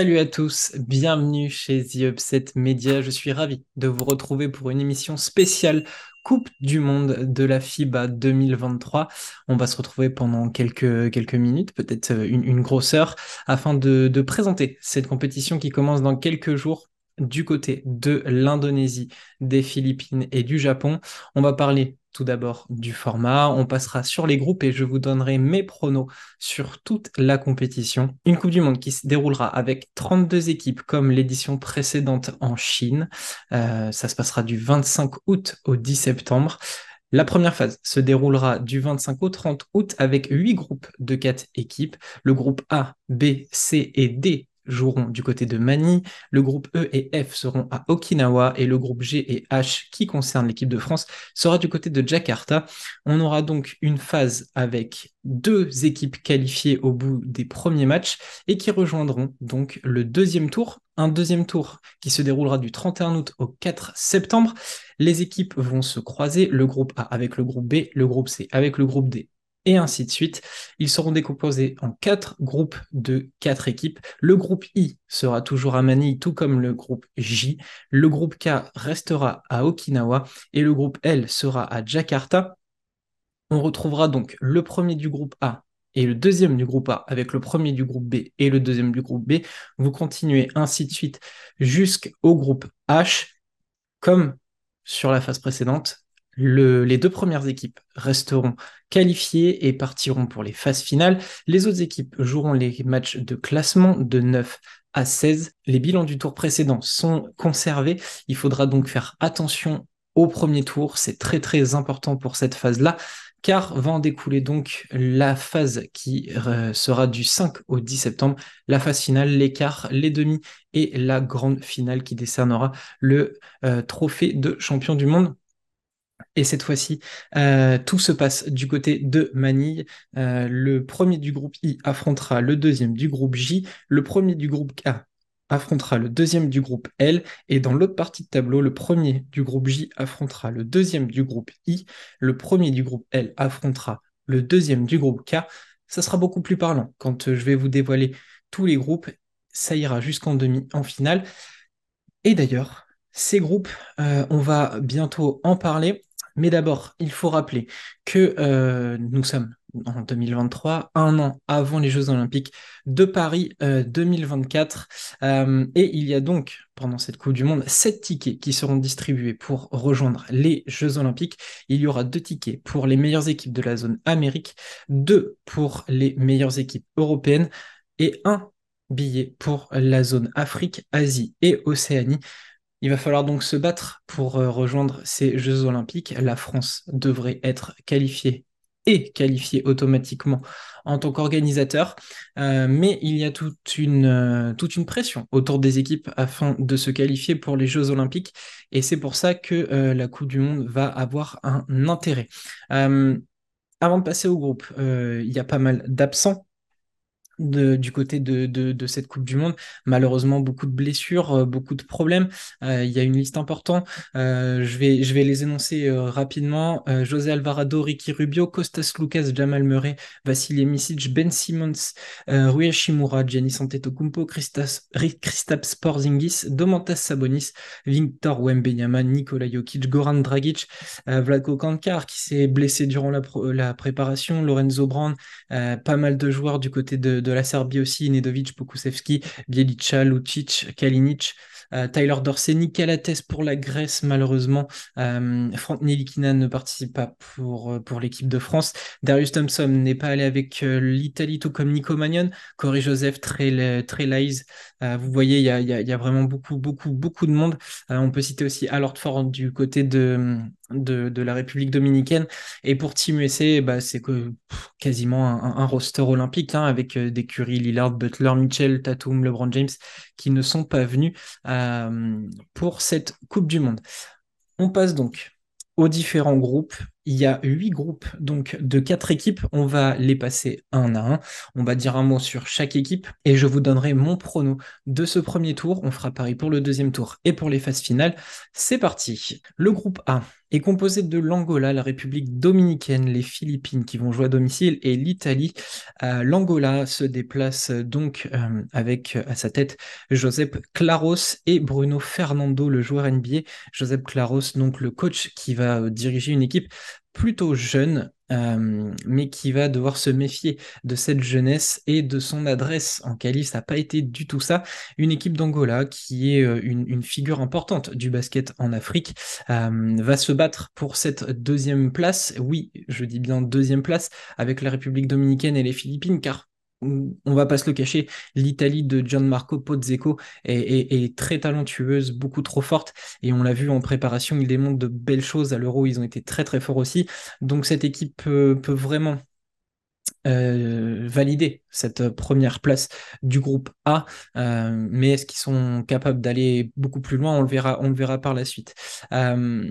Salut 0.00 0.18
à 0.18 0.24
tous, 0.24 0.72
bienvenue 0.78 1.50
chez 1.50 1.84
The 1.84 1.96
Upset 1.96 2.46
Media. 2.54 3.02
Je 3.02 3.10
suis 3.10 3.32
ravi 3.32 3.66
de 3.76 3.86
vous 3.86 4.06
retrouver 4.06 4.48
pour 4.48 4.70
une 4.70 4.80
émission 4.80 5.18
spéciale 5.18 5.84
Coupe 6.24 6.48
du 6.62 6.80
Monde 6.80 7.30
de 7.30 7.44
la 7.44 7.60
FIBA 7.60 8.06
2023. 8.06 9.08
On 9.48 9.58
va 9.58 9.66
se 9.66 9.76
retrouver 9.76 10.08
pendant 10.08 10.48
quelques, 10.48 11.34
minutes, 11.34 11.74
peut-être 11.74 12.12
une, 12.12 12.44
une, 12.44 12.62
grosse 12.62 12.94
heure, 12.94 13.14
afin 13.46 13.74
de, 13.74 14.08
de 14.08 14.22
présenter 14.22 14.78
cette 14.80 15.06
compétition 15.06 15.58
qui 15.58 15.68
commence 15.68 16.00
dans 16.00 16.16
quelques 16.16 16.56
jours 16.56 16.88
du 17.18 17.44
côté 17.44 17.82
de 17.84 18.22
l'Indonésie, 18.24 19.08
des 19.42 19.62
Philippines 19.62 20.28
et 20.32 20.44
du 20.44 20.58
Japon. 20.58 21.00
On 21.34 21.42
va 21.42 21.52
parler 21.52 21.98
tout 22.12 22.24
d'abord 22.24 22.66
du 22.70 22.92
format, 22.92 23.48
on 23.48 23.66
passera 23.66 24.02
sur 24.02 24.26
les 24.26 24.36
groupes 24.36 24.62
et 24.64 24.72
je 24.72 24.84
vous 24.84 24.98
donnerai 24.98 25.38
mes 25.38 25.62
pronos 25.62 26.06
sur 26.38 26.82
toute 26.82 27.10
la 27.16 27.38
compétition. 27.38 28.16
Une 28.24 28.36
Coupe 28.36 28.50
du 28.50 28.60
Monde 28.60 28.80
qui 28.80 28.92
se 28.92 29.06
déroulera 29.06 29.46
avec 29.46 29.88
32 29.94 30.50
équipes 30.50 30.82
comme 30.82 31.10
l'édition 31.10 31.58
précédente 31.58 32.32
en 32.40 32.56
Chine. 32.56 33.08
Euh, 33.52 33.92
ça 33.92 34.08
se 34.08 34.16
passera 34.16 34.42
du 34.42 34.58
25 34.58 35.12
août 35.26 35.56
au 35.64 35.76
10 35.76 35.96
septembre. 35.96 36.58
La 37.12 37.24
première 37.24 37.54
phase 37.54 37.78
se 37.82 37.98
déroulera 37.98 38.58
du 38.58 38.80
25 38.80 39.16
au 39.20 39.28
30 39.30 39.64
août 39.74 39.94
avec 39.98 40.28
8 40.30 40.54
groupes 40.54 40.86
de 40.98 41.16
4 41.16 41.46
équipes. 41.56 41.96
Le 42.22 42.34
groupe 42.34 42.62
A, 42.70 42.94
B, 43.08 43.46
C 43.50 43.90
et 43.94 44.08
D 44.08 44.49
joueront 44.70 45.06
du 45.06 45.22
côté 45.22 45.46
de 45.46 45.58
Mani, 45.58 46.02
le 46.30 46.42
groupe 46.42 46.68
E 46.76 46.88
et 46.92 47.10
F 47.24 47.34
seront 47.34 47.68
à 47.70 47.84
Okinawa 47.88 48.54
et 48.56 48.66
le 48.66 48.78
groupe 48.78 49.02
G 49.02 49.32
et 49.32 49.46
H 49.50 49.88
qui 49.90 50.06
concerne 50.06 50.46
l'équipe 50.46 50.68
de 50.68 50.78
France 50.78 51.06
sera 51.34 51.58
du 51.58 51.68
côté 51.68 51.90
de 51.90 52.06
Jakarta. 52.06 52.66
On 53.06 53.20
aura 53.20 53.42
donc 53.42 53.76
une 53.82 53.98
phase 53.98 54.50
avec 54.54 55.14
deux 55.24 55.84
équipes 55.84 56.22
qualifiées 56.22 56.78
au 56.78 56.92
bout 56.92 57.20
des 57.24 57.44
premiers 57.44 57.86
matchs 57.86 58.18
et 58.46 58.56
qui 58.56 58.70
rejoindront 58.70 59.34
donc 59.40 59.80
le 59.82 60.04
deuxième 60.04 60.50
tour, 60.50 60.80
un 60.96 61.08
deuxième 61.08 61.46
tour 61.46 61.80
qui 62.00 62.10
se 62.10 62.22
déroulera 62.22 62.58
du 62.58 62.72
31 62.72 63.16
août 63.16 63.32
au 63.38 63.46
4 63.46 63.92
septembre. 63.96 64.54
Les 64.98 65.22
équipes 65.22 65.54
vont 65.56 65.82
se 65.82 66.00
croiser, 66.00 66.46
le 66.46 66.66
groupe 66.66 66.92
A 66.96 67.02
avec 67.02 67.36
le 67.36 67.44
groupe 67.44 67.66
B, 67.66 67.88
le 67.94 68.06
groupe 68.06 68.28
C 68.28 68.48
avec 68.52 68.78
le 68.78 68.86
groupe 68.86 69.08
D 69.08 69.28
et 69.64 69.76
ainsi 69.76 70.04
de 70.04 70.10
suite. 70.10 70.42
Ils 70.78 70.90
seront 70.90 71.12
décomposés 71.12 71.76
en 71.80 71.92
quatre 71.92 72.36
groupes 72.40 72.76
de 72.92 73.30
quatre 73.40 73.68
équipes. 73.68 74.00
Le 74.20 74.36
groupe 74.36 74.64
I 74.74 74.98
sera 75.08 75.42
toujours 75.42 75.76
à 75.76 75.82
Manille, 75.82 76.18
tout 76.18 76.32
comme 76.32 76.60
le 76.60 76.74
groupe 76.74 77.06
J. 77.16 77.58
Le 77.90 78.08
groupe 78.08 78.36
K 78.36 78.48
restera 78.74 79.42
à 79.50 79.64
Okinawa 79.64 80.24
et 80.52 80.62
le 80.62 80.74
groupe 80.74 80.98
L 81.02 81.28
sera 81.28 81.64
à 81.64 81.84
Jakarta. 81.84 82.56
On 83.50 83.60
retrouvera 83.62 84.08
donc 84.08 84.36
le 84.40 84.62
premier 84.62 84.94
du 84.94 85.08
groupe 85.08 85.34
A 85.40 85.64
et 85.94 86.06
le 86.06 86.14
deuxième 86.14 86.56
du 86.56 86.64
groupe 86.64 86.88
A 86.88 87.04
avec 87.08 87.32
le 87.32 87.40
premier 87.40 87.72
du 87.72 87.84
groupe 87.84 88.04
B 88.04 88.28
et 88.38 88.50
le 88.50 88.60
deuxième 88.60 88.92
du 88.92 89.02
groupe 89.02 89.26
B. 89.26 89.44
Vous 89.78 89.90
continuez 89.90 90.48
ainsi 90.54 90.86
de 90.86 90.92
suite 90.92 91.20
jusqu'au 91.58 92.36
groupe 92.36 92.66
H, 92.88 93.26
comme 93.98 94.36
sur 94.84 95.10
la 95.10 95.20
phase 95.20 95.38
précédente, 95.38 95.99
les 96.36 96.98
deux 96.98 97.10
premières 97.10 97.46
équipes 97.46 97.80
resteront 97.94 98.54
qualifiées 98.88 99.66
et 99.66 99.72
partiront 99.72 100.26
pour 100.26 100.42
les 100.42 100.52
phases 100.52 100.82
finales. 100.82 101.18
Les 101.46 101.66
autres 101.66 101.82
équipes 101.82 102.14
joueront 102.18 102.52
les 102.52 102.82
matchs 102.84 103.16
de 103.16 103.34
classement 103.34 103.96
de 103.96 104.20
9 104.20 104.60
à 104.92 105.04
16. 105.04 105.52
Les 105.66 105.78
bilans 105.78 106.04
du 106.04 106.18
tour 106.18 106.34
précédent 106.34 106.80
sont 106.80 107.32
conservés. 107.36 108.00
Il 108.28 108.36
faudra 108.36 108.66
donc 108.66 108.88
faire 108.88 109.16
attention 109.20 109.86
au 110.14 110.26
premier 110.26 110.64
tour. 110.64 110.98
C'est 110.98 111.18
très 111.18 111.40
très 111.40 111.74
important 111.74 112.16
pour 112.16 112.36
cette 112.36 112.54
phase-là 112.54 112.96
car 113.42 113.74
va 113.74 113.92
en 113.92 114.00
découler 114.00 114.40
donc 114.40 114.86
la 114.90 115.34
phase 115.36 115.84
qui 115.92 116.30
euh, 116.46 116.72
sera 116.72 117.06
du 117.06 117.24
5 117.24 117.56
au 117.68 117.80
10 117.80 117.96
septembre, 117.96 118.36
la 118.68 118.78
phase 118.78 119.00
finale, 119.00 119.30
l'écart, 119.30 119.88
les 119.90 120.10
demi 120.10 120.40
et 120.72 120.96
la 120.98 121.20
grande 121.20 121.64
finale 121.64 122.02
qui 122.02 122.14
décernera 122.14 122.72
le 122.98 123.38
euh, 123.64 123.82
trophée 123.82 124.32
de 124.32 124.56
champion 124.58 124.94
du 124.94 125.06
monde 125.06 125.34
et 126.40 126.44
cette 126.44 126.62
fois-ci, 126.62 127.00
euh, 127.36 127.76
tout 127.76 127.98
se 127.98 128.12
passe 128.12 128.48
du 128.48 128.66
côté 128.66 128.98
de 128.98 129.30
Manille. 129.34 129.84
Euh, 130.16 130.48
le 130.50 130.86
premier 130.86 131.18
du 131.18 131.32
groupe 131.32 131.54
I 131.62 131.76
affrontera 131.84 132.40
le 132.40 132.56
deuxième 132.56 132.94
du 132.94 133.10
groupe 133.10 133.34
J. 133.34 133.68
Le 133.88 134.02
premier 134.02 134.34
du 134.34 134.48
groupe 134.48 134.72
K 134.74 134.88
affrontera 135.50 135.98
le 135.98 136.08
deuxième 136.08 136.48
du 136.48 136.62
groupe 136.62 136.88
L. 136.96 137.24
Et 137.50 137.60
dans 137.60 137.74
l'autre 137.74 137.94
partie 137.94 138.22
de 138.22 138.28
tableau, 138.28 138.62
le 138.62 138.72
premier 138.72 139.26
du 139.30 139.42
groupe 139.42 139.68
J 139.68 139.90
affrontera 139.96 140.50
le 140.50 140.64
deuxième 140.64 141.10
du 141.10 141.24
groupe 141.24 141.50
I. 141.66 141.84
Le 142.20 142.38
premier 142.38 142.70
du 142.70 142.84
groupe 142.84 143.06
L 143.10 143.34
affrontera 143.36 144.00
le 144.24 144.40
deuxième 144.40 144.86
du 144.86 144.98
groupe 144.98 145.22
K. 145.26 145.44
Ça 145.88 146.00
sera 146.00 146.16
beaucoup 146.16 146.40
plus 146.40 146.56
parlant 146.56 146.94
quand 146.96 147.34
je 147.34 147.44
vais 147.44 147.54
vous 147.54 147.68
dévoiler 147.68 148.16
tous 148.50 148.64
les 148.64 148.76
groupes. 148.76 149.10
Ça 149.52 149.76
ira 149.76 150.00
jusqu'en 150.00 150.36
demi, 150.36 150.66
en 150.72 150.84
finale. 150.84 151.24
Et 152.24 152.34
d'ailleurs, 152.34 152.86
ces 153.12 153.40
groupes, 153.40 153.68
euh, 153.98 154.24
on 154.30 154.38
va 154.38 154.80
bientôt 154.80 155.40
en 155.44 155.56
parler. 155.56 156.02
Mais 156.36 156.50
d'abord, 156.50 156.94
il 156.98 157.10
faut 157.10 157.30
rappeler 157.30 157.66
que 158.04 158.34
euh, 158.38 158.98
nous 158.98 159.24
sommes 159.24 159.54
en 159.86 160.00
2023, 160.00 160.90
un 160.94 161.18
an 161.18 161.40
avant 161.46 161.78
les 161.78 161.90
Jeux 161.90 162.08
Olympiques 162.08 162.52
de 162.86 163.04
Paris 163.04 163.52
2024. 163.60 164.88
Euh, 165.22 165.26
euh, 165.26 165.66
et 165.74 165.96
il 165.96 166.04
y 166.04 166.14
a 166.14 166.20
donc, 166.20 166.58
pendant 166.74 166.98
cette 166.98 167.16
Coupe 167.16 167.34
du 167.34 167.44
Monde, 167.44 167.64
sept 167.66 168.00
tickets 168.00 168.40
qui 168.40 168.52
seront 168.52 168.76
distribués 168.76 169.34
pour 169.34 169.68
rejoindre 169.70 170.24
les 170.30 170.64
Jeux 170.66 170.98
Olympiques. 170.98 171.38
Il 171.68 171.80
y 171.80 171.86
aura 171.86 172.04
deux 172.04 172.20
tickets 172.20 172.62
pour 172.62 172.86
les 172.86 172.96
meilleures 172.96 173.28
équipes 173.28 173.52
de 173.52 173.62
la 173.62 173.76
zone 173.76 174.00
Amérique, 174.04 174.56
deux 174.88 175.36
pour 175.44 175.84
les 175.88 176.14
meilleures 176.16 176.58
équipes 176.58 176.86
européennes 176.96 177.48
et 177.98 178.20
un 178.24 178.50
billet 178.88 179.34
pour 179.38 179.68
la 179.70 180.02
zone 180.02 180.30
Afrique, 180.34 180.86
Asie 180.92 181.34
et 181.42 181.62
Océanie. 181.64 182.18
Il 182.82 182.90
va 182.90 182.96
falloir 182.96 183.24
donc 183.24 183.42
se 183.42 183.56
battre 183.56 184.02
pour 184.06 184.36
euh, 184.36 184.50
rejoindre 184.50 185.00
ces 185.04 185.38
Jeux 185.38 185.64
olympiques. 185.64 186.14
La 186.18 186.36
France 186.36 186.82
devrait 186.88 187.40
être 187.42 187.74
qualifiée 187.84 188.44
et 188.86 189.12
qualifiée 189.12 189.62
automatiquement 189.66 190.40
en 190.86 190.98
tant 190.98 191.12
qu'organisateur, 191.12 191.96
euh, 192.38 192.66
mais 192.66 192.98
il 193.02 193.18
y 193.18 193.24
a 193.24 193.28
euh, 193.28 194.54
toute 194.54 194.76
une 194.76 194.86
pression 194.86 195.28
autour 195.32 195.58
des 195.58 195.78
équipes 195.78 196.08
afin 196.16 196.56
de 196.58 196.76
se 196.76 196.90
qualifier 196.90 197.34
pour 197.34 197.58
les 197.58 197.66
Jeux 197.66 197.90
olympiques, 197.90 198.32
et 198.72 198.80
c'est 198.80 198.96
pour 198.96 199.14
ça 199.16 199.34
que 199.34 199.92
la 199.92 200.08
Coupe 200.08 200.28
du 200.28 200.40
Monde 200.40 200.66
va 200.66 200.86
avoir 200.86 201.38
un 201.42 201.66
intérêt. 201.88 202.28
avant 202.70 203.98
de 203.98 204.02
passer 204.02 204.28
au 204.28 204.38
groupe, 204.38 204.64
il 204.78 205.30
y 205.30 205.38
a 205.38 205.44
pas 205.44 205.58
mal 205.58 205.84
d'absents 205.86 206.46
du 207.40 207.92
côté 207.92 208.20
de, 208.20 208.86
cette 208.86 209.06
Coupe 209.06 209.24
du 209.24 209.36
Monde. 209.36 209.54
Malheureusement, 209.86 210.40
beaucoup 210.40 210.66
de 210.66 210.72
blessures, 210.72 211.32
euh, 211.32 211.44
beaucoup 211.44 211.74
de 211.74 211.82
problèmes. 211.82 212.28
Euh, 212.62 212.84
il 212.84 212.90
y 212.90 212.98
a 212.98 213.02
une 213.02 213.16
liste 213.16 213.36
importante. 213.36 213.88
Euh, 214.16 214.64
je, 214.64 214.78
vais, 214.78 215.02
je 215.02 215.14
vais 215.14 215.24
les 215.24 215.42
énoncer 215.42 215.90
rapidement. 215.90 216.84
José 217.02 217.30
Alvarado, 217.32 217.82
Ricky 217.82 218.12
Rubio, 218.12 218.46
Costas 218.46 218.92
Lucas, 218.98 219.30
Jamal 219.34 219.64
Murray, 219.64 219.96
Vassili 220.24 220.66
Misic, 220.66 221.12
Ben 221.12 221.30
Simmons, 221.30 221.94
Rui 222.26 222.68
Hashimura, 222.68 223.24
Giannis 223.26 223.58
Antetokounmpo, 223.60 224.26
Kristaps 224.26 224.88
Porzingis, 225.80 226.46
Domantas 226.48 226.96
Sabonis, 226.96 227.52
Victor 227.86 228.40
Wembanyama, 228.40 229.02
Nikola 229.02 229.48
Jokic, 229.48 229.88
Goran 229.88 230.20
Dragic, 230.20 230.66
Vladko 231.06 231.56
Kankar 231.56 232.06
qui 232.06 232.20
s'est 232.20 232.46
blessé 232.46 232.86
durant 232.86 233.10
la, 233.10 233.74
préparation, 233.74 234.42
Lorenzo 234.42 234.86
Brand, 234.86 235.14
pas 235.48 235.96
mal 235.96 236.16
de 236.16 236.30
joueurs 236.30 236.58
du 236.58 236.70
côté 236.70 236.96
de 236.96 237.20
de 237.20 237.29
la 237.32 237.44
Serbie 237.44 237.80
aussi, 237.80 238.10
Nedovic, 238.10 238.54
Pokusevski, 238.54 239.22
Bielica, 239.48 240.04
Lucic, 240.04 240.74
Kalinic, 240.76 241.34
euh, 241.72 241.88
Tyler 241.88 242.16
Dorsey, 242.22 242.54
Nikalates 242.54 243.22
pour 243.28 243.44
la 243.44 243.56
Grèce, 243.56 244.02
malheureusement. 244.02 244.66
Euh, 244.98 245.50
Franck 245.56 245.82
Nilikina 245.82 246.32
ne 246.32 246.46
participe 246.46 246.92
pas 246.92 247.14
pour, 247.34 247.72
euh, 247.72 247.80
pour 247.80 248.00
l'équipe 248.00 248.28
de 248.28 248.38
France. 248.38 248.72
Darius 249.02 249.32
Thompson 249.32 249.68
n'est 249.68 249.94
pas 249.94 250.08
allé 250.08 250.24
avec 250.24 250.60
l'Italie, 250.62 251.38
tout 251.38 251.50
comme 251.50 251.72
Nico 251.72 251.96
Magnon. 251.96 252.30
Corey 252.56 252.80
Joseph, 252.80 253.20
très, 253.20 253.82
très 253.84 254.06
vous 254.80 255.12
voyez, 255.12 255.38
il 255.38 255.44
y 255.44 255.50
a, 255.50 255.60
y 255.60 255.92
a, 255.92 255.96
vraiment 255.96 256.24
beaucoup, 256.24 256.56
beaucoup, 256.56 256.90
beaucoup 256.90 257.26
de 257.26 257.32
monde. 257.32 257.56
on 257.88 258.10
peut 258.10 258.22
citer 258.22 258.44
aussi 258.44 258.66
Alord 258.68 258.98
Ford 258.98 259.24
du 259.24 259.52
côté 259.52 259.84
de, 259.84 260.38
de, 260.70 261.22
la 261.22 261.34
République 261.34 261.70
dominicaine. 261.70 262.26
Et 262.64 262.74
pour 262.74 262.94
Team 262.94 263.20
USA, 263.20 263.60
bah, 263.60 263.80
c'est 263.80 264.02
quasiment 264.78 265.26
un, 265.26 265.66
roster 265.66 266.02
olympique 266.02 266.54
hein, 266.54 266.64
avec 266.64 266.96
des 266.96 267.26
Curry, 267.26 267.58
Lillard, 267.58 267.92
Butler, 267.92 268.34
Mitchell, 268.34 268.82
Tatum, 268.82 269.24
LeBron 269.24 269.50
James 269.52 269.68
qui 270.16 270.30
ne 270.30 270.42
sont 270.42 270.64
pas 270.64 270.84
venus 270.84 271.12
euh, 271.46 272.26
pour 272.54 272.80
cette 272.80 273.14
Coupe 273.28 273.46
du 273.46 273.60
Monde. 273.60 273.80
On 274.58 274.70
passe 274.70 274.94
donc 274.94 275.32
aux 275.76 275.88
différents 275.88 276.36
groupes 276.36 276.74
il 277.06 277.16
y 277.16 277.26
a 277.26 277.40
huit 277.42 277.70
groupes, 277.70 278.06
donc 278.20 278.56
de 278.60 278.80
quatre 278.80 279.10
équipes. 279.10 279.40
On 279.52 279.66
va 279.66 279.96
les 279.96 280.16
passer 280.16 280.64
un 280.72 280.94
à 280.94 281.00
un. 281.00 281.20
On 281.54 281.64
va 281.64 281.74
dire 281.74 281.96
un 281.96 282.02
mot 282.02 282.18
sur 282.18 282.46
chaque 282.46 282.76
équipe 282.76 283.08
et 283.24 283.36
je 283.36 283.46
vous 283.46 283.60
donnerai 283.60 283.94
mon 283.94 284.16
prono 284.16 284.58
de 284.86 285.04
ce 285.04 285.18
premier 285.18 285.54
tour. 285.54 285.80
On 285.82 285.90
fera 285.90 286.10
pareil 286.10 286.34
pour 286.34 286.50
le 286.50 286.60
deuxième 286.60 286.92
tour 286.92 287.16
et 287.24 287.32
pour 287.32 287.50
les 287.50 287.58
phases 287.60 287.80
finales. 287.80 288.16
C'est 288.52 288.78
parti. 288.78 289.42
Le 289.56 289.72
groupe 289.72 290.00
A 290.06 290.22
est 290.50 290.60
composé 290.60 291.02
de 291.02 291.18
l'Angola, 291.18 291.72
la 291.72 291.82
République 291.82 292.38
dominicaine, 292.38 293.08
les 293.08 293.22
Philippines 293.22 293.84
qui 293.84 293.98
vont 293.98 294.12
jouer 294.12 294.26
à 294.26 294.28
domicile 294.28 294.78
et 294.82 294.96
l'Italie. 294.96 295.52
Euh, 296.02 296.22
L'Angola 296.24 296.86
se 296.86 297.04
déplace 297.04 297.70
donc 297.70 298.28
euh, 298.32 298.62
avec 298.72 299.16
à 299.28 299.34
sa 299.34 299.50
tête 299.50 299.76
Joseph 300.10 300.50
Claros 300.74 301.38
et 301.46 301.60
Bruno 301.60 302.00
Fernando, 302.00 302.68
le 302.68 302.82
joueur 302.82 303.10
NBA. 303.10 303.40
Joseph 303.72 304.02
Claros, 304.02 304.56
donc 304.56 304.80
le 304.80 304.90
coach 304.90 305.32
qui 305.34 305.54
va 305.54 305.80
euh, 305.80 305.90
diriger 305.90 306.32
une 306.32 306.42
équipe 306.42 306.72
plutôt 307.12 307.54
jeune, 307.54 308.10
euh, 308.32 308.92
mais 309.06 309.28
qui 309.28 309.52
va 309.52 309.68
devoir 309.68 309.96
se 309.96 310.10
méfier 310.10 310.58
de 310.84 310.94
cette 310.94 311.20
jeunesse 311.22 311.82
et 311.86 312.02
de 312.02 312.18
son 312.20 312.46
adresse 312.46 313.02
en 313.04 313.16
qualif. 313.16 313.48
Ça 313.48 313.58
n'a 313.58 313.62
pas 313.62 313.76
été 313.76 314.02
du 314.02 314.26
tout 314.26 314.40
ça. 314.40 314.62
Une 314.98 315.10
équipe 315.10 315.36
d'Angola 315.36 315.84
qui 315.84 316.36
est 316.36 316.44
euh, 316.44 316.60
une, 316.62 317.02
figure 317.02 317.40
importante 317.40 317.90
du 317.90 318.10
basket 318.10 318.52
en 318.58 318.72
Afrique 318.72 319.14
euh, 319.48 319.96
va 319.98 320.16
se 320.16 320.32
battre 320.32 320.70
pour 320.74 320.96
cette 320.96 321.30
deuxième 321.30 321.92
place. 321.92 322.34
Oui, 322.38 322.70
je 322.88 323.04
dis 323.04 323.20
bien 323.20 323.42
deuxième 323.42 323.82
place 323.82 324.10
avec 324.36 324.60
la 324.62 324.70
République 324.70 325.08
dominicaine 325.08 325.56
et 325.56 325.62
les 325.62 325.72
Philippines, 325.72 326.20
car 326.20 326.49
on 326.82 327.34
va 327.34 327.46
pas 327.46 327.58
se 327.58 327.66
le 327.66 327.72
cacher, 327.72 328.08
l'Italie 328.34 328.82
de 328.82 329.00
Gianmarco 329.00 329.60
Pozzeco 329.60 330.18
est, 330.44 331.16
très 331.16 331.40
talentueuse, 331.40 332.12
beaucoup 332.12 332.42
trop 332.42 332.60
forte, 332.60 332.94
et 333.22 333.32
on 333.32 333.42
l'a 333.42 333.52
vu 333.52 333.70
en 333.70 333.80
préparation, 333.80 334.38
il 334.40 334.46
démontre 334.46 334.78
de 334.78 334.86
belles 334.86 335.22
choses 335.22 335.52
à 335.52 335.58
l'Euro, 335.58 335.86
ils 335.86 336.00
ont 336.00 336.02
été 336.02 336.22
très 336.22 336.44
très 336.44 336.60
forts 336.60 336.76
aussi, 336.76 337.06
donc 337.40 337.66
cette 337.66 337.84
équipe 337.84 338.16
peut, 338.22 338.58
vraiment 338.68 339.18
euh, 340.26 341.06
valider 341.08 341.62
cette 341.70 342.08
première 342.10 342.60
place 342.60 342.88
du 343.22 343.40
groupe 343.40 343.70
A, 343.84 344.06
euh, 344.36 344.70
mais 344.90 345.10
est-ce 345.12 345.26
qu'ils 345.26 345.38
sont 345.38 345.84
capables 345.86 346.20
d'aller 346.20 346.72
beaucoup 346.76 347.00
plus 347.00 347.16
loin? 347.16 347.36
On 347.36 347.42
le 347.42 347.48
verra, 347.48 347.78
on 347.80 347.88
le 347.88 347.94
verra 347.94 348.18
par 348.18 348.34
la 348.34 348.44
suite. 348.44 348.74
Euh, 349.12 349.70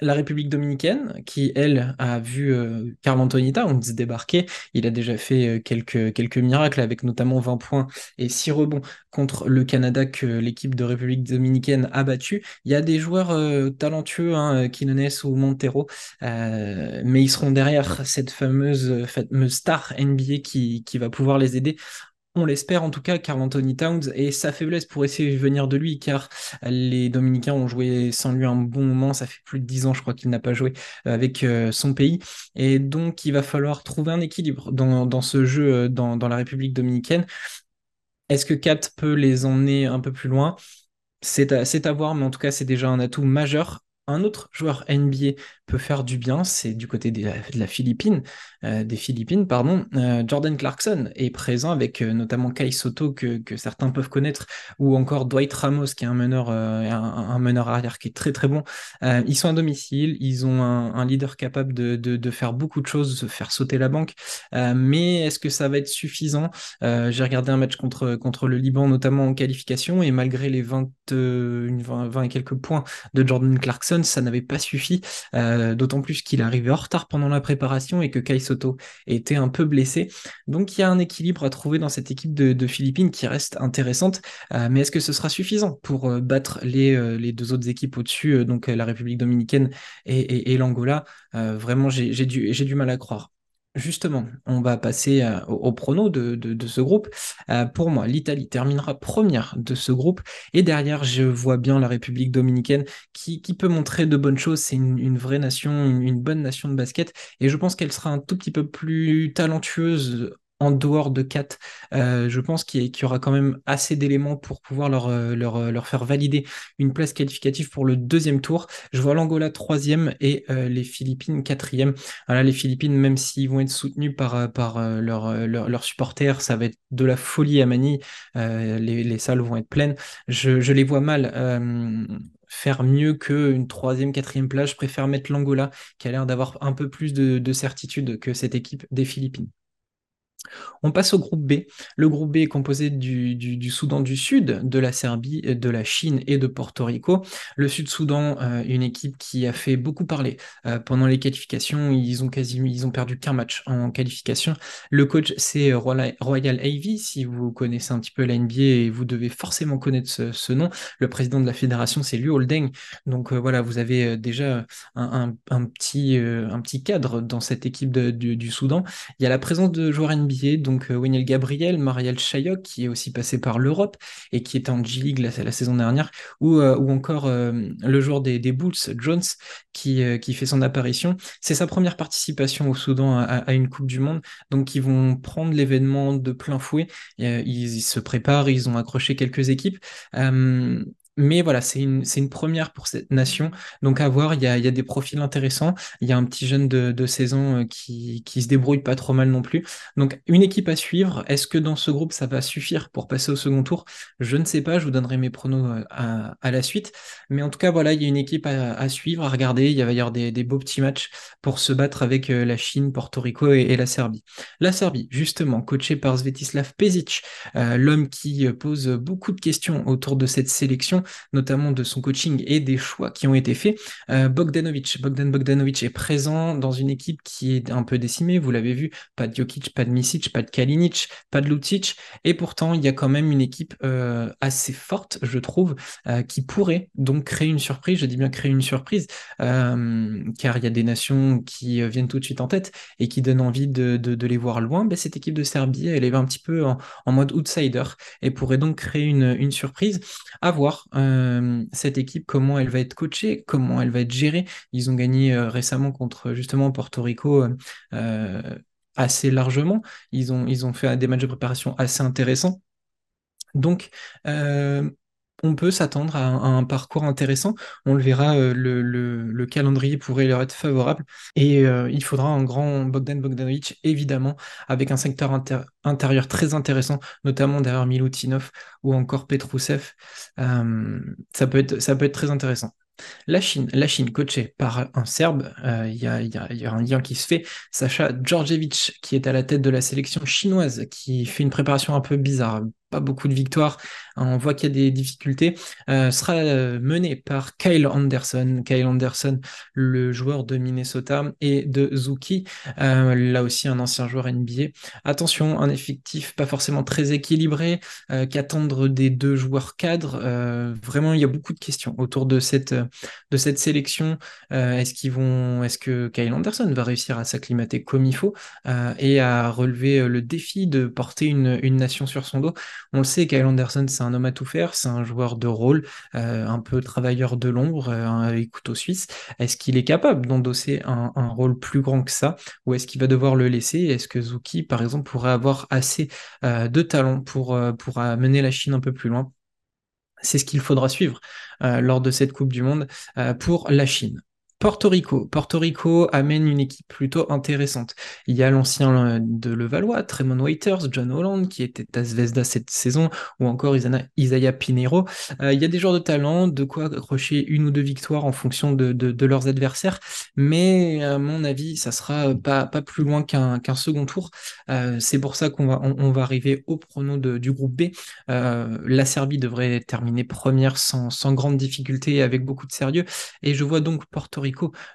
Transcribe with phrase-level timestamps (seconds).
[0.00, 4.46] la République dominicaine, qui, elle, a vu euh, Carl Anthony Towns débarquer.
[4.74, 7.86] Il a déjà fait euh, quelques, miracles, avec notamment 20 points
[8.18, 8.80] et 6 rebonds
[9.10, 12.42] contre le Canada que l'équipe de République dominicaine a battu.
[12.64, 14.68] Il y a des joueurs euh, talentueux, hein,
[15.24, 15.88] ou Montero,
[16.20, 19.06] mais ils seront derrière cette fameuse,
[19.48, 21.76] star NBA qui va pouvoir les aider
[22.34, 25.66] on l'espère en tout cas, Carl Anthony Towns et sa faiblesse pour essayer de venir
[25.68, 26.28] de lui, car
[26.62, 29.12] les Dominicains ont joué sans lui un bon moment.
[29.12, 30.72] Ça fait plus de dix ans, je crois, qu'il n'a pas joué
[31.06, 32.20] euh, avec euh, son pays.
[32.54, 36.72] Et donc, il va falloir trouver un équilibre dans, ce jeu euh, dans, la République
[36.72, 37.26] dominicaine.
[38.28, 40.56] Est-ce que Kat peut les emmener un peu plus loin?
[41.22, 43.80] C'est à voir, mais en tout cas, c'est déjà un atout majeur
[44.10, 48.22] un autre joueur NBA peut faire du bien, c'est du côté de la, Philippine,
[48.64, 49.86] euh, des Philippines, pardon.
[49.94, 54.46] Euh, Jordan Clarkson est présent avec euh, notamment Kai Soto que, certains peuvent connaître,
[54.80, 58.48] ou encore Dwight Ramos qui est un meneur, un, meneur arrière qui est très très
[58.48, 58.64] bon.
[59.02, 63.28] ils sont à domicile, ils ont un, leader capable de, faire beaucoup de choses, de
[63.28, 64.14] faire sauter la banque.
[64.52, 66.50] mais est-ce que ça va être suffisant?
[66.82, 70.90] J'ai regardé un match contre, contre le Liban, notamment en qualification, et malgré les 20,
[71.10, 72.84] 20 et quelques points
[73.14, 75.00] de Jordan Clarkson, ça n'avait pas suffi.
[75.74, 78.76] D'autant plus qu'il arrivé en retard pendant la préparation et que Kai Soto
[79.06, 80.10] était un peu blessé.
[80.46, 83.56] Donc il y a un équilibre à trouver dans cette équipe de, Philippines qui reste
[83.60, 84.22] intéressante.
[84.52, 88.44] Euh, mais est-ce que ce sera suffisant pour euh, battre les, deux autres équipes au-dessus,
[88.44, 89.70] donc la République dominicaine
[90.06, 91.04] et, l'Angola?
[91.32, 93.30] Vraiment, j'ai du mal à croire.
[93.76, 97.08] Justement, on va passer euh, au, prono de, ce groupe.
[97.50, 100.22] Euh, pour moi, l'Italie terminera première de ce groupe.
[100.52, 104.58] Et derrière, je vois bien la République dominicaine qui, peut montrer de bonnes choses.
[104.58, 107.12] C'est une, vraie nation, une, bonne nation de basket.
[107.38, 111.58] Et je pense qu'elle sera un tout petit peu plus talentueuse en dehors de 4,
[111.94, 115.70] euh, je pense qu'il y, aura quand même assez d'éléments pour pouvoir leur, euh, euh,
[115.70, 116.46] leur, faire valider
[116.78, 118.66] une place qualificative pour le deuxième tour.
[118.92, 121.94] Je vois l'Angola troisième et les Philippines quatrième.
[122.26, 126.78] Voilà, les Philippines, même s'ils vont être soutenus par, par leurs supporters, ça va être
[126.90, 128.00] de la folie à Manille.
[128.34, 129.94] Les, salles vont être pleines.
[130.28, 131.32] Je, les vois mal
[132.48, 134.70] faire mieux qu'une troisième, quatrième place.
[134.70, 138.54] Je préfère mettre l'Angola, qui a l'air d'avoir un peu plus de certitude que cette
[138.54, 139.48] équipe des Philippines.
[140.82, 141.64] On passe au groupe B.
[141.96, 146.22] Le groupe B est composé du, Soudan du Sud, de la Serbie, de la Chine
[146.26, 147.22] et de Porto Rico.
[147.56, 151.90] Le Sud-Soudan, euh, une équipe qui a fait beaucoup parler euh, pendant les qualifications.
[151.90, 154.54] Ils ont quasiment, ils ont perdu qu'un match en qualification.
[154.90, 156.96] Le coach, c'est Royal Avey.
[156.96, 160.70] Si vous connaissez un petit peu la NBA, vous devez forcément connaître ce, nom.
[160.98, 162.70] Le président de la fédération, c'est Liu Holdeng.
[163.06, 165.34] Donc euh, voilà, vous avez déjà un,
[165.74, 168.82] petit, un petit cadre dans cette équipe du, du Soudan.
[169.18, 172.88] Il y a la présence de joueurs NBA donc euh, Gabriel, Marielle Chayok, qui est
[172.88, 173.96] aussi passé par l'Europe
[174.32, 176.10] et qui était en G-League la, saison dernière,
[176.40, 179.22] ou, euh, encore euh, le joueur des, Bulls, Jones,
[179.72, 181.16] qui, fait son apparition.
[181.40, 184.20] C'est sa première participation au Soudan à, une Coupe du Monde,
[184.50, 186.86] donc ils vont prendre l'événement de plein fouet.
[187.18, 189.78] Ils, se préparent, ils ont accroché quelques équipes.
[191.16, 193.50] Mais voilà, c'est une, une, première pour cette nation.
[193.82, 195.74] Donc à voir, il y a, y a, des profils intéressants.
[196.00, 198.82] Il y a un petit jeune de, de 16 ans euh, qui, qui se débrouille
[198.82, 199.66] pas trop mal non plus.
[199.96, 201.24] Donc une équipe à suivre.
[201.26, 203.84] Est-ce que dans ce groupe, ça va suffire pour passer au second tour?
[204.20, 206.92] Je ne sais pas, je vous donnerai mes pronos euh, à, la suite.
[207.28, 209.70] Mais en tout cas, voilà, il y a une équipe à, suivre, à regarder.
[209.70, 211.10] Il va y avoir des, des, beaux petits matchs
[211.42, 214.24] pour se battre avec euh, la Chine, Porto Rico et, la Serbie.
[214.60, 217.22] La Serbie, justement, coachée par Svetislav Pezic,
[217.54, 220.99] l'homme qui pose beaucoup de questions autour de cette sélection
[221.32, 223.78] notamment de son coaching et des choix qui ont été faits.
[224.08, 228.74] Bogdanovic, Bogdan Bogdanovic est présent dans une équipe qui est un peu décimée, vous l'avez
[228.74, 232.74] vu, pas de Jokic, pas de Misic, pas de Kalinic, pas de Lucic, et pourtant
[232.74, 233.74] il y a quand même une équipe
[234.40, 235.76] assez forte, je trouve,
[236.28, 239.06] qui pourrait donc créer une surprise, je dis bien créer une surprise,
[239.38, 243.22] car il y a des nations qui viennent tout de suite en tête et qui
[243.22, 246.24] donnent envie de, de, les voir loin, ben, cette équipe de Serbie, elle est un
[246.24, 246.78] petit peu en,
[247.12, 247.82] mode outsider
[248.22, 250.00] et pourrait donc créer une, une surprise.
[250.40, 254.46] À voir euh, cette équipe, comment elle va être coachée, comment elle va être gérée.
[254.72, 257.46] Ils ont gagné euh, récemment contre justement Porto Rico
[257.92, 258.58] euh,
[258.96, 259.82] assez largement.
[260.12, 262.60] Ils ont, ils ont fait des matchs de préparation assez intéressants.
[263.54, 263.90] Donc,
[265.42, 267.54] on peut s'attendre à, un parcours intéressant.
[267.86, 271.04] On le verra, euh, le, calendrier pourrait leur être favorable.
[271.36, 274.36] Et euh, il faudra un grand Bogdan Bogdanovic, évidemment,
[274.68, 275.32] avec un secteur
[275.84, 278.50] intérieur très intéressant, notamment derrière Milutinov
[278.82, 279.92] ou encore Petrousev.
[280.38, 281.00] Euh,
[281.34, 282.74] ça, peut être, très intéressant.
[283.26, 285.50] La Chine, la Chine coachée par un Serbe,
[285.86, 287.46] il y, a, y, a, un lien qui se fait.
[287.70, 291.94] Sacha Djordjevic, qui est à la tête de la sélection chinoise, qui fait une préparation
[291.94, 293.78] un peu bizarre, pas beaucoup de victoires,
[294.16, 295.54] on voit qu'il y a des difficultés,
[295.88, 298.62] euh, sera euh, mené par Kyle Anderson.
[298.64, 299.40] Kyle Anderson,
[299.72, 302.44] le joueur de Minnesota et de Zuki,
[302.80, 304.68] euh, là aussi un ancien joueur NBA.
[305.04, 307.80] Attention, un effectif pas forcément très équilibré,
[308.30, 310.18] qu'attendre des deux joueurs cadres.
[310.82, 314.18] vraiment, il y a beaucoup de questions autour de cette, de cette sélection.
[314.50, 318.34] est-ce qu'ils vont, est-ce que Kyle Anderson va réussir à s'acclimater comme il faut
[318.98, 322.54] et à relever le défi de porter une, une nation sur son dos?
[322.92, 325.46] On le sait, Kyle Anderson, c'est un homme à tout faire, c'est un joueur de
[325.46, 329.06] rôle, euh, un peu travailleur de l'ombre, euh, un couteau suisse.
[329.38, 333.06] Est-ce qu'il est capable d'endosser un, rôle plus grand que ça ou est-ce qu'il va
[333.06, 333.78] devoir le laisser?
[333.84, 336.08] Est-ce que Zuki, par exemple, pourrait avoir assez
[336.44, 339.32] euh, de talent pour, pour amener la Chine un peu plus loin?
[340.22, 341.20] C'est ce qu'il faudra suivre
[341.60, 342.86] lors de cette Coupe du Monde
[343.38, 344.22] pour la Chine.
[344.60, 345.24] Porto Rico.
[345.24, 347.94] Porto Rico amène une équipe plutôt intéressante.
[348.26, 352.44] Il y a l'ancien euh, de Levallois, Tremont Waiters, John Holland, qui était à Zvezda
[352.44, 353.08] cette saison,
[353.40, 355.08] ou encore Isaiah Pinheiro.
[355.40, 358.26] Euh, il y a des joueurs de talent, de quoi accrocher une ou deux victoires
[358.26, 359.98] en fonction de, leurs adversaires,
[360.36, 364.30] mais à mon avis, ça sera pas, plus loin qu'un second tour.
[364.68, 365.68] Euh, c'est pour ça qu'on
[366.12, 367.92] va, arriver au prono du groupe B.
[368.28, 373.06] la Serbie devrait terminer première sans, sans grande difficulté, avec beaucoup de sérieux,
[373.42, 374.49] et je vois donc Porto Rico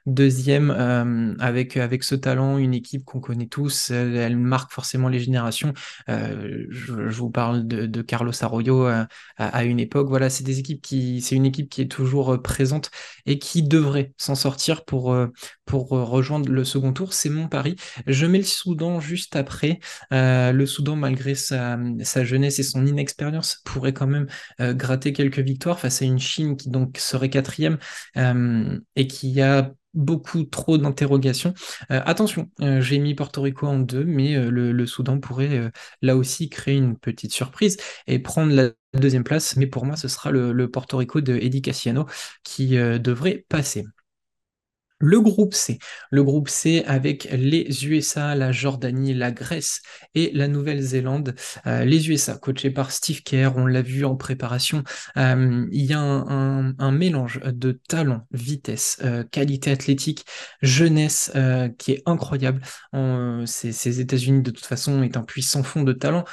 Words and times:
deuxième 0.05 0.71
euh, 0.71 1.33
avec, 1.39 1.77
avec 1.77 2.03
ce 2.03 2.15
talent, 2.15 2.57
une 2.57 2.73
équipe 2.73 3.03
qu'on 3.05 3.19
connaît 3.19 3.47
tous, 3.47 3.91
elle, 3.91 4.37
marque 4.37 4.71
forcément 4.71 5.09
les 5.09 5.19
générations. 5.19 5.73
Euh, 6.09 6.65
je, 6.69 6.93
vous 6.93 7.29
parle 7.29 7.67
de, 7.67 8.01
Carlos 8.01 8.33
Arroyo 8.41 8.87
euh, 8.87 9.05
à, 9.37 9.63
une 9.63 9.79
époque. 9.79 10.07
Voilà, 10.07 10.29
c'est 10.29 10.43
des 10.43 10.59
équipes 10.59 10.81
qui, 10.81 11.21
c'est 11.21 11.35
une 11.35 11.45
équipe 11.45 11.69
qui 11.69 11.81
est 11.81 11.91
toujours 11.91 12.41
présente 12.41 12.91
et 13.25 13.39
qui 13.39 13.63
devrait 13.63 14.13
s'en 14.17 14.35
sortir 14.35 14.85
pour, 14.85 15.15
pour 15.65 15.89
rejoindre 15.89 16.49
le 16.49 16.63
second 16.63 16.93
tour. 16.93 17.13
C'est 17.13 17.29
mon 17.29 17.47
pari. 17.47 17.75
Je 18.07 18.25
mets 18.25 18.39
le 18.39 18.43
Soudan 18.43 18.99
juste 18.99 19.35
après. 19.35 19.79
le 20.11 20.65
Soudan, 20.65 20.95
malgré 20.95 21.35
sa, 21.35 21.77
sa, 22.03 22.23
jeunesse 22.23 22.59
et 22.59 22.63
son 22.63 22.85
inexpérience, 22.85 23.61
pourrait 23.65 23.93
quand 23.93 24.07
même 24.07 24.27
gratter 24.59 25.13
quelques 25.13 25.39
victoires 25.39 25.79
face 25.79 26.01
à 26.01 26.05
une 26.05 26.19
Chine 26.19 26.57
qui 26.57 26.69
donc 26.69 26.97
serait 26.97 27.29
quatrième 27.29 27.77
et 28.15 29.07
qui 29.07 29.41
a 29.41 29.44
beaucoup 29.95 30.43
trop 30.43 30.77
d'interrogations. 30.77 31.53
Euh, 31.91 32.01
attention, 32.05 32.51
euh, 32.61 32.81
j'ai 32.81 32.99
mis 32.99 33.15
Porto 33.15 33.41
Rico 33.41 33.65
en 33.65 33.79
deux, 33.79 34.03
mais 34.03 34.35
euh, 34.35 34.49
le, 34.51 34.85
Soudan 34.85 35.19
pourrait 35.19 35.71
là 36.01 36.15
aussi 36.15 36.49
créer 36.49 36.75
une 36.75 36.97
petite 36.97 37.31
surprise 37.33 37.77
et 38.05 38.19
prendre 38.19 38.53
la 38.53 38.71
deuxième 38.93 39.23
place. 39.23 39.55
Mais 39.55 39.67
pour 39.67 39.85
moi, 39.85 39.95
ce 39.95 40.07
sera 40.07 40.29
le, 40.31 40.53
le 40.53 40.69
Porto 40.69 40.97
Rico 40.97 41.21
de 41.21 41.35
Eddie 41.35 41.61
Cassiano 41.61 42.05
qui 42.43 42.75
devrait 42.75 43.45
passer. 43.49 43.85
Le 44.99 45.19
groupe 45.19 45.53
C. 45.53 45.77
Le 46.09 46.23
groupe 46.23 46.47
C 46.47 46.81
avec 46.87 47.27
les 47.29 47.85
USA, 47.85 48.33
la 48.33 48.53
Jordanie, 48.53 49.13
la 49.13 49.31
Grèce 49.31 49.81
et 50.13 50.31
la 50.33 50.47
Nouvelle-Zélande. 50.47 51.35
Euh, 51.67 51.83
les 51.83 52.09
USA, 52.09 52.37
coachés 52.37 52.71
par 52.71 52.91
Steve 52.91 53.21
Kerr, 53.21 53.57
on 53.57 53.65
l'a 53.65 53.81
vu 53.81 54.05
en 54.05 54.15
préparation. 54.15 54.83
Euh, 55.17 55.67
il 55.73 55.85
y 55.85 55.93
a 55.93 55.99
un, 55.99 56.91
mélange 56.91 57.41
de 57.43 57.73
talent, 57.89 58.25
vitesse, 58.31 58.99
euh, 59.03 59.25
qualité 59.29 59.69
athlétique, 59.71 60.25
jeunesse 60.61 61.29
qui 61.77 61.91
est 61.91 62.03
incroyable. 62.05 62.61
ces, 63.45 63.99
États-Unis, 63.99 64.43
de 64.43 64.51
toute 64.51 64.65
façon, 64.65 65.03
est 65.03 65.17
un 65.17 65.23
puissant 65.23 65.63
fond 65.63 65.83
de 65.83 65.91
talent. 65.91 66.23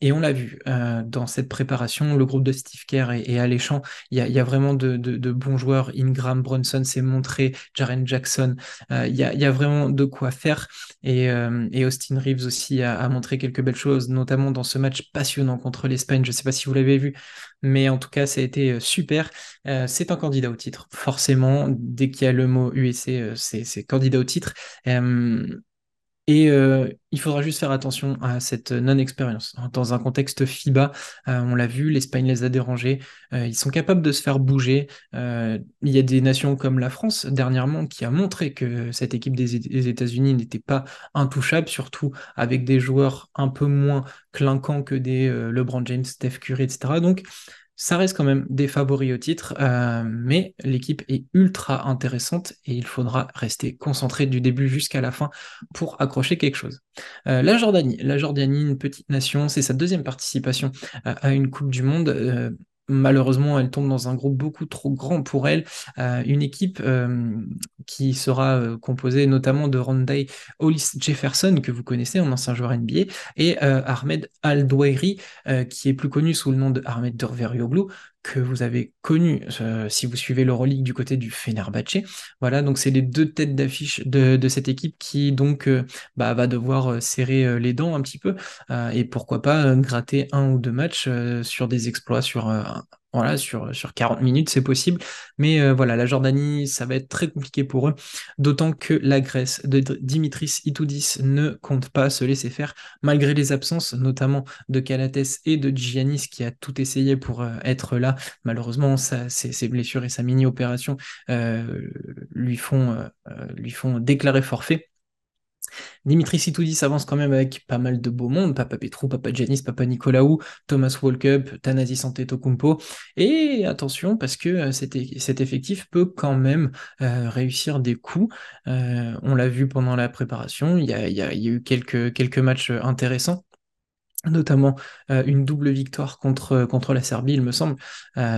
et 0.00 0.12
on 0.12 0.20
l'a 0.20 0.32
vu 0.32 0.60
dans 0.66 1.26
cette 1.26 1.48
préparation. 1.48 2.16
Le 2.16 2.24
groupe 2.24 2.44
de 2.44 2.52
Steve 2.52 2.84
Kerr 2.86 3.10
est, 3.10 3.38
alléchant. 3.38 3.82
Il 4.12 4.18
y, 4.18 4.38
a, 4.38 4.44
vraiment 4.44 4.74
de, 4.74 4.96
de 4.96 5.32
bons 5.32 5.58
joueurs. 5.58 5.90
Ingram 5.96 6.42
Brunson 6.42 6.84
s'est 6.84 7.02
montré 7.02 7.52
Jaren 7.74 8.06
Jackson. 8.06 8.56
Euh, 8.90 9.06
il 9.06 9.16
y, 9.16 9.22
a, 9.22 9.50
vraiment 9.50 9.88
de 9.88 10.04
quoi 10.04 10.30
faire. 10.30 10.68
Et, 11.02 11.30
euh, 11.30 11.68
Austin 11.86 12.18
Reeves 12.18 12.46
aussi 12.46 12.82
a, 12.82 13.08
montré 13.08 13.38
quelques 13.38 13.62
belles 13.62 13.74
choses, 13.74 14.08
notamment 14.08 14.50
dans 14.50 14.62
ce 14.62 14.78
match 14.78 15.10
passionnant 15.12 15.58
contre 15.58 15.88
l'Espagne. 15.88 16.24
Je 16.24 16.30
ne 16.30 16.34
sais 16.34 16.42
pas 16.42 16.52
si 16.52 16.66
vous 16.66 16.74
l'avez 16.74 16.98
vu, 16.98 17.14
mais 17.62 17.88
en 17.88 17.98
tout 17.98 18.10
cas, 18.10 18.26
ça 18.26 18.40
a 18.40 18.44
été 18.44 18.72
euh, 18.72 18.80
super. 18.80 19.30
c'est 19.86 20.10
un 20.10 20.16
candidat 20.16 20.50
au 20.50 20.56
titre, 20.56 20.88
forcément. 20.92 21.66
Dès 21.68 22.10
qu'il 22.10 22.24
y 22.24 22.28
a 22.28 22.32
le 22.32 22.46
mot 22.46 22.72
USC, 22.74 23.34
c'est 23.36 23.84
candidat 23.84 24.18
au 24.18 24.24
titre. 24.24 24.54
Et 26.26 26.48
euh, 26.48 26.88
il 27.10 27.20
faudra 27.20 27.42
juste 27.42 27.60
faire 27.60 27.70
attention 27.70 28.16
à 28.22 28.40
cette 28.40 28.72
non-expérience. 28.72 29.54
Dans 29.72 29.92
un 29.92 29.98
contexte 29.98 30.46
FIBA, 30.46 30.92
euh, 31.28 31.40
on 31.40 31.54
l'a 31.54 31.66
vu, 31.66 31.90
l'Espagne 31.90 32.26
les 32.26 32.44
a 32.44 32.48
dérangés. 32.48 33.00
Euh, 33.34 33.46
ils 33.46 33.54
sont 33.54 33.68
capables 33.68 34.00
de 34.00 34.10
se 34.10 34.22
faire 34.22 34.38
bouger. 34.38 34.88
il 35.12 35.60
y 35.82 35.98
a 35.98 36.02
des 36.02 36.20
nations 36.22 36.56
comme 36.56 36.78
la 36.78 36.88
France, 36.88 37.26
dernièrement, 37.26 37.86
qui 37.86 38.06
a 38.06 38.10
montré 38.10 38.54
que 38.54 38.90
cette 38.90 39.12
équipe 39.12 39.36
des, 39.36 39.88
États-Unis 39.88 40.32
n'était 40.32 40.58
pas 40.58 40.84
intouchable, 41.12 41.68
surtout 41.68 42.12
avec 42.36 42.64
des 42.64 42.80
joueurs 42.80 43.30
un 43.34 43.48
peu 43.48 43.66
moins 43.66 44.04
clinquants 44.32 44.82
que 44.82 44.94
des 44.94 45.28
LeBron 45.28 45.84
James, 45.84 46.04
Steph 46.04 46.38
Curry, 46.40 46.64
etc. 46.64 47.00
Donc, 47.00 47.22
ça 47.76 47.96
reste 47.96 48.16
quand 48.16 48.24
même 48.24 48.46
des 48.48 48.68
favoris 48.68 49.12
au 49.12 49.18
titre, 49.18 49.54
euh, 49.60 50.04
mais 50.06 50.54
l'équipe 50.62 51.02
est 51.08 51.24
ultra 51.34 51.88
intéressante 51.88 52.52
et 52.66 52.74
il 52.74 52.86
faudra 52.86 53.28
rester 53.34 53.76
concentré 53.76 54.26
du 54.26 54.40
début 54.40 54.68
jusqu'à 54.68 55.00
la 55.00 55.10
fin 55.10 55.30
pour 55.74 56.00
accrocher 56.00 56.38
quelque 56.38 56.56
chose. 56.56 56.80
Euh, 57.26 57.42
la 57.42 57.56
Jordanie, 57.56 57.96
la 57.98 58.18
Jordanie, 58.18 58.62
une 58.62 58.78
petite 58.78 59.08
nation, 59.10 59.48
c'est 59.48 59.62
sa 59.62 59.74
deuxième 59.74 60.04
participation 60.04 60.70
à 61.04 61.32
une 61.32 61.50
Coupe 61.50 61.70
du 61.70 61.82
Monde. 61.82 62.08
Euh, 62.08 62.50
Malheureusement, 62.88 63.58
elle 63.58 63.70
tombe 63.70 63.88
dans 63.88 64.08
un 64.08 64.14
groupe 64.14 64.36
beaucoup 64.36 64.66
trop 64.66 64.90
grand 64.90 65.22
pour 65.22 65.48
elle. 65.48 65.64
Euh, 65.98 66.22
une 66.26 66.42
équipe 66.42 66.80
euh, 66.84 67.34
qui 67.86 68.12
sera 68.12 68.56
euh, 68.56 68.76
composée 68.76 69.26
notamment 69.26 69.68
de 69.68 69.78
Rondé 69.78 70.28
Hollis 70.58 70.90
Jefferson, 70.98 71.54
que 71.62 71.72
vous 71.72 71.82
connaissez, 71.82 72.18
un 72.18 72.30
ancien 72.30 72.54
joueur 72.54 72.76
NBA, 72.76 73.10
et 73.36 73.58
Ahmed 73.58 74.28
Al-Douairi, 74.42 75.18
qui 75.70 75.88
est 75.88 75.94
plus 75.94 76.10
connu 76.10 76.34
sous 76.34 76.50
le 76.50 76.58
nom 76.58 76.70
de 76.70 76.82
Ahmed 76.84 77.16
Derverioglu, 77.16 77.84
que 78.24 78.40
vous 78.40 78.62
avez 78.62 78.92
connu 79.02 79.42
si 79.88 80.06
vous 80.06 80.16
suivez 80.16 80.44
l'Euroleague 80.44 80.82
du 80.82 80.94
côté 80.94 81.16
du 81.16 81.30
Fenerbahçe. 81.30 81.98
Voilà, 82.40 82.62
donc 82.62 82.78
c'est 82.78 82.90
les 82.90 83.02
deux 83.02 83.30
têtes 83.30 83.54
d'affiche 83.54 84.04
de, 84.06 84.48
cette 84.48 84.68
équipe 84.68 84.96
qui 84.98 85.30
donc 85.30 85.68
bah, 86.16 86.34
va 86.34 86.48
devoir 86.48 87.00
serrer 87.02 87.60
les 87.60 87.72
dents 87.72 87.94
un 87.94 88.02
petit 88.02 88.18
peu 88.18 88.34
et 88.92 89.04
pourquoi 89.04 89.42
pas 89.42 89.76
gratter 89.76 90.28
un 90.32 90.50
ou 90.52 90.58
deux 90.58 90.72
matchs 90.72 91.08
sur 91.42 91.68
des 91.68 91.88
exploits 91.88 92.22
sur 92.22 92.50
voilà, 93.14 93.36
sur, 93.36 93.74
sur 93.74 93.94
40 93.94 94.20
minutes, 94.22 94.50
c'est 94.50 94.62
possible. 94.62 95.00
Mais 95.38 95.60
euh, 95.60 95.72
voilà, 95.72 95.96
la 95.96 96.06
Jordanie, 96.06 96.66
ça 96.66 96.84
va 96.84 96.96
être 96.96 97.08
très 97.08 97.30
compliqué 97.30 97.64
pour 97.64 97.88
eux. 97.88 97.94
D'autant 98.38 98.72
que 98.72 98.94
la 98.94 99.20
Grèce 99.20 99.62
de 99.64 99.80
Dimitris 100.00 100.60
Itoudis 100.64 101.18
ne 101.22 101.50
compte 101.50 101.90
pas 101.90 102.10
se 102.10 102.24
laisser 102.24 102.50
faire, 102.50 102.74
malgré 103.02 103.32
les 103.34 103.52
absences, 103.52 103.94
notamment 103.94 104.44
de 104.68 104.80
Calates 104.80 105.40
et 105.44 105.56
de 105.56 105.76
Giannis, 105.76 106.26
qui 106.30 106.44
a 106.44 106.50
tout 106.50 106.80
essayé 106.80 107.16
pour 107.16 107.42
euh, 107.42 107.56
être 107.64 107.98
là. 107.98 108.16
Malheureusement, 108.44 108.96
ça, 108.96 109.28
ses, 109.28 109.68
blessures 109.68 110.04
et 110.04 110.08
sa 110.08 110.22
mini-opération 110.22 110.96
euh, 111.30 111.88
lui, 112.32 112.56
font, 112.56 112.96
lui 113.56 113.70
font 113.70 113.98
déclarer 113.98 114.42
forfait. 114.42 114.88
Dimitri 116.04 116.38
Sitoudis 116.38 116.78
avance 116.82 117.04
quand 117.04 117.16
même 117.16 117.32
avec 117.32 117.64
pas 117.66 117.78
mal 117.78 118.00
de 118.00 118.10
beaux 118.10 118.28
mondes, 118.28 118.54
Papa 118.54 118.78
Petrou, 118.78 119.08
Papa 119.08 119.30
Janis, 119.32 119.62
Papa 119.62 119.86
Nicolaou, 119.86 120.40
Thomas 120.66 120.98
Walkup, 121.02 121.60
Tanasi 121.62 122.04
Antetokounmpo. 122.04 122.80
Et 123.16 123.64
attention, 123.66 124.16
parce 124.16 124.36
que 124.36 124.48
euh, 124.48 124.72
cet, 124.72 125.40
effectif 125.40 125.86
peut 125.90 126.06
quand 126.06 126.36
même 126.36 126.70
euh, 127.00 127.28
réussir 127.28 127.80
des 127.80 127.94
coups. 127.94 128.34
Euh, 128.66 129.14
on 129.22 129.34
l'a 129.34 129.48
vu 129.48 129.68
pendant 129.68 129.96
la 129.96 130.08
préparation, 130.08 130.76
il 130.76 130.86
y 130.86 130.92
a, 130.92 131.34
eu 131.34 131.62
quelques, 131.62 132.38
matchs 132.38 132.70
intéressants 132.70 133.44
notamment 134.26 134.74
une 135.10 135.44
double 135.44 135.68
victoire 135.68 136.18
contre, 136.18 136.64
contre 136.64 136.94
la 136.94 137.02
Serbie, 137.02 137.34
il 137.34 137.42
me 137.42 137.52
semble. 137.52 137.76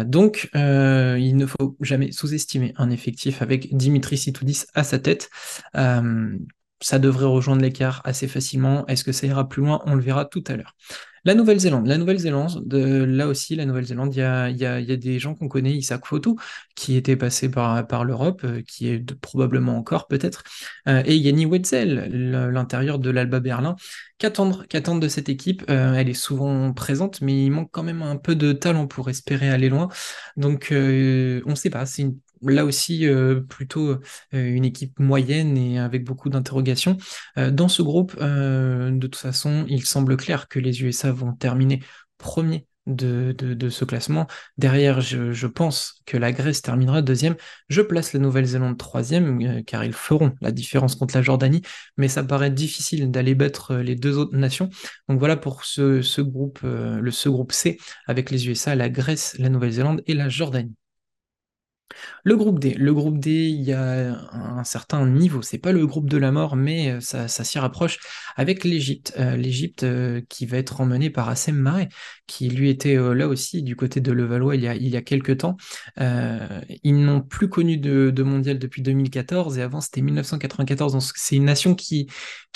donc, 0.05 0.51
il 0.53 1.37
ne 1.37 1.47
faut 1.47 1.77
jamais 1.81 2.11
sous-estimer 2.11 2.75
un 2.77 2.91
effectif 2.91 3.41
avec 3.41 3.73
Dimitri 3.73 4.19
Sitoudis 4.19 4.65
à 4.75 4.83
sa 4.83 4.99
tête 4.99 5.31
ça 6.81 6.99
devrait 6.99 7.27
rejoindre 7.27 7.63
l'écart 7.63 8.03
assez 8.05 8.29
facilement. 8.29 8.87
Est-ce 8.87 9.05
que 9.05 9.13
ça 9.13 9.27
ira 9.27 9.49
plus 9.49 9.63
loin? 9.63 9.83
On 9.87 9.95
le 9.95 10.03
verra 10.03 10.25
tout 10.25 10.45
à 10.47 10.57
l'heure. 10.57 10.75
La 11.27 11.35
Nouvelle-Zélande, 11.35 11.89
la 11.89 11.99
Nouvelle-Zélande, 11.99 12.73
là 12.73 13.27
aussi, 13.27 13.57
la 13.57 13.65
Nouvelle-Zélande, 13.67 14.15
il 14.15 14.19
y 14.19 14.23
a, 14.23 14.97
des 14.97 15.19
gens 15.19 15.35
qu'on 15.35 15.49
connaît, 15.49 15.73
Isaac 15.73 16.07
Foto, 16.07 16.37
qui 16.77 16.95
était 16.95 17.17
passé 17.17 17.51
par, 17.51 18.05
l'Europe, 18.05 18.43
euh, 18.45 18.63
qui 18.63 18.89
est 18.89 19.13
probablement 19.17 19.77
encore 19.77 20.07
peut-être, 20.07 20.45
euh, 20.87 21.03
et 21.05 21.17
Yanni 21.17 21.45
Wetzel, 21.45 22.09
l'intérieur 22.53 23.01
de 23.01 23.11
l'Alba 23.11 23.41
Berlin. 23.41 23.75
Qu'attendre, 24.19 24.67
qu'attendre 24.69 25.01
de 25.01 25.09
cette 25.09 25.29
équipe? 25.29 25.65
Euh, 25.69 25.95
Elle 25.95 26.09
est 26.09 26.15
souvent 26.15 26.73
présente, 26.73 27.21
mais 27.21 27.47
il 27.47 27.51
manque 27.51 27.71
quand 27.73 27.83
même 27.83 28.03
un 28.03 28.17
peu 28.17 28.37
de 28.37 28.53
talent 28.53 28.87
pour 28.87 29.11
espérer 29.11 29.51
aller 29.51 29.69
loin. 29.69 29.89
Donc, 30.37 30.69
on 30.71 30.75
ne 30.77 31.55
sait 31.57 31.71
pas. 31.71 31.87
C'est 31.87 32.03
une 32.03 32.21
là 32.43 32.65
aussi 32.65 33.07
euh, 33.07 33.41
plutôt 33.41 33.91
euh, 33.91 33.99
une 34.33 34.65
équipe 34.65 34.99
moyenne 34.99 35.57
et 35.57 35.79
avec 35.79 36.05
beaucoup 36.05 36.29
d'interrogations. 36.29 36.97
Euh, 37.39 37.51
dans 37.51 37.69
ce 37.69 37.83
groupe, 37.83 38.17
de 38.19 38.99
toute 39.01 39.17
façon, 39.17 39.65
il 39.69 39.85
semble 39.85 40.17
clair 40.17 40.49
que 40.49 40.59
les 40.59 40.83
USA 40.83 41.13
vont 41.13 41.33
terminer 41.33 41.83
premier 42.19 42.67
de, 42.87 43.69
ce 43.69 43.85
classement. 43.85 44.27
Derrière, 44.59 45.01
je, 45.01 45.47
pense 45.47 46.03
que 46.07 46.17
la 46.17 46.33
Grèce 46.33 46.63
terminera 46.63 47.03
deuxième. 47.03 47.35
Je 47.69 47.83
place 47.83 48.13
la 48.13 48.21
Nouvelle-Zélande 48.21 48.79
troisième, 48.79 49.65
car 49.65 49.85
ils 49.85 49.93
feront 49.93 50.35
la 50.41 50.53
différence 50.53 50.95
contre 50.95 51.17
la 51.17 51.23
Jordanie, 51.23 51.63
mais 51.97 52.07
ça 52.07 52.23
paraît 52.23 52.51
difficile 52.51 53.11
d'aller 53.11 53.35
battre 53.35 53.77
les 53.77 53.97
deux 53.97 54.19
autres 54.19 54.37
nations. 54.37 54.71
Donc 55.09 55.19
voilà 55.19 55.37
pour 55.37 55.65
ce, 55.65 56.01
ce 56.01 56.21
groupe, 56.21 56.61
le, 56.63 57.11
ce 57.11 57.29
groupe 57.29 57.53
C, 57.53 57.79
avec 58.07 58.31
les 58.31 58.49
USA, 58.49 58.77
la 58.77 58.89
Grèce, 58.89 59.37
la 59.39 59.49
Nouvelle-Zélande 59.49 60.03
et 60.07 60.15
la 60.15 60.29
Jordanie. 60.29 60.75
Le 62.25 62.37
groupe 62.37 62.59
D, 62.59 62.75
le 62.75 62.93
groupe 62.93 63.19
D, 63.19 63.31
il 63.49 63.63
y 63.63 63.73
a 63.73 64.15
un 64.33 64.65
certain 64.65 65.07
niveau. 65.07 65.43
C'est 65.43 65.59
pas 65.59 65.73
le 65.73 65.87
groupe 65.87 66.09
de 66.09 66.17
la 66.17 66.33
mort, 66.33 66.57
mais 66.57 66.91
euh, 66.91 67.01
ça, 67.01 67.29
s'y 67.29 67.59
rapproche 67.59 67.99
avec 68.37 68.65
l'Égypte. 68.65 69.15
Euh, 69.19 69.37
L'Égypte 69.37 69.85
euh, 69.85 70.21
qui 70.29 70.47
va 70.47 70.59
être 70.59 70.81
emmenée 70.81 71.11
par 71.11 71.29
Assem 71.29 71.57
Marais, 71.57 71.89
qui 72.27 72.49
lui 72.49 72.71
était 72.71 72.97
là 72.97 73.29
aussi 73.29 73.63
du 73.63 73.77
côté 73.77 74.01
de 74.01 74.13
Levallois 74.13 74.57
il 74.57 74.63
y 74.63 74.69
a, 74.69 74.75
il 74.75 74.89
y 74.89 74.97
a 74.97 75.03
quelques 75.03 75.39
temps. 75.39 75.57
ils 75.99 77.05
n'ont 77.05 77.21
plus 77.21 77.49
connu 77.49 77.79
de, 77.79 78.23
mondial 78.23 78.59
depuis 78.59 78.83
2014 78.83 79.59
et 79.59 79.63
avant 79.63 79.81
c'était 79.81 80.01
1994. 80.03 80.93
Donc 80.93 81.03
c'est 81.15 81.37
une 81.37 81.45
nation 81.45 81.75
qui, 81.75 82.09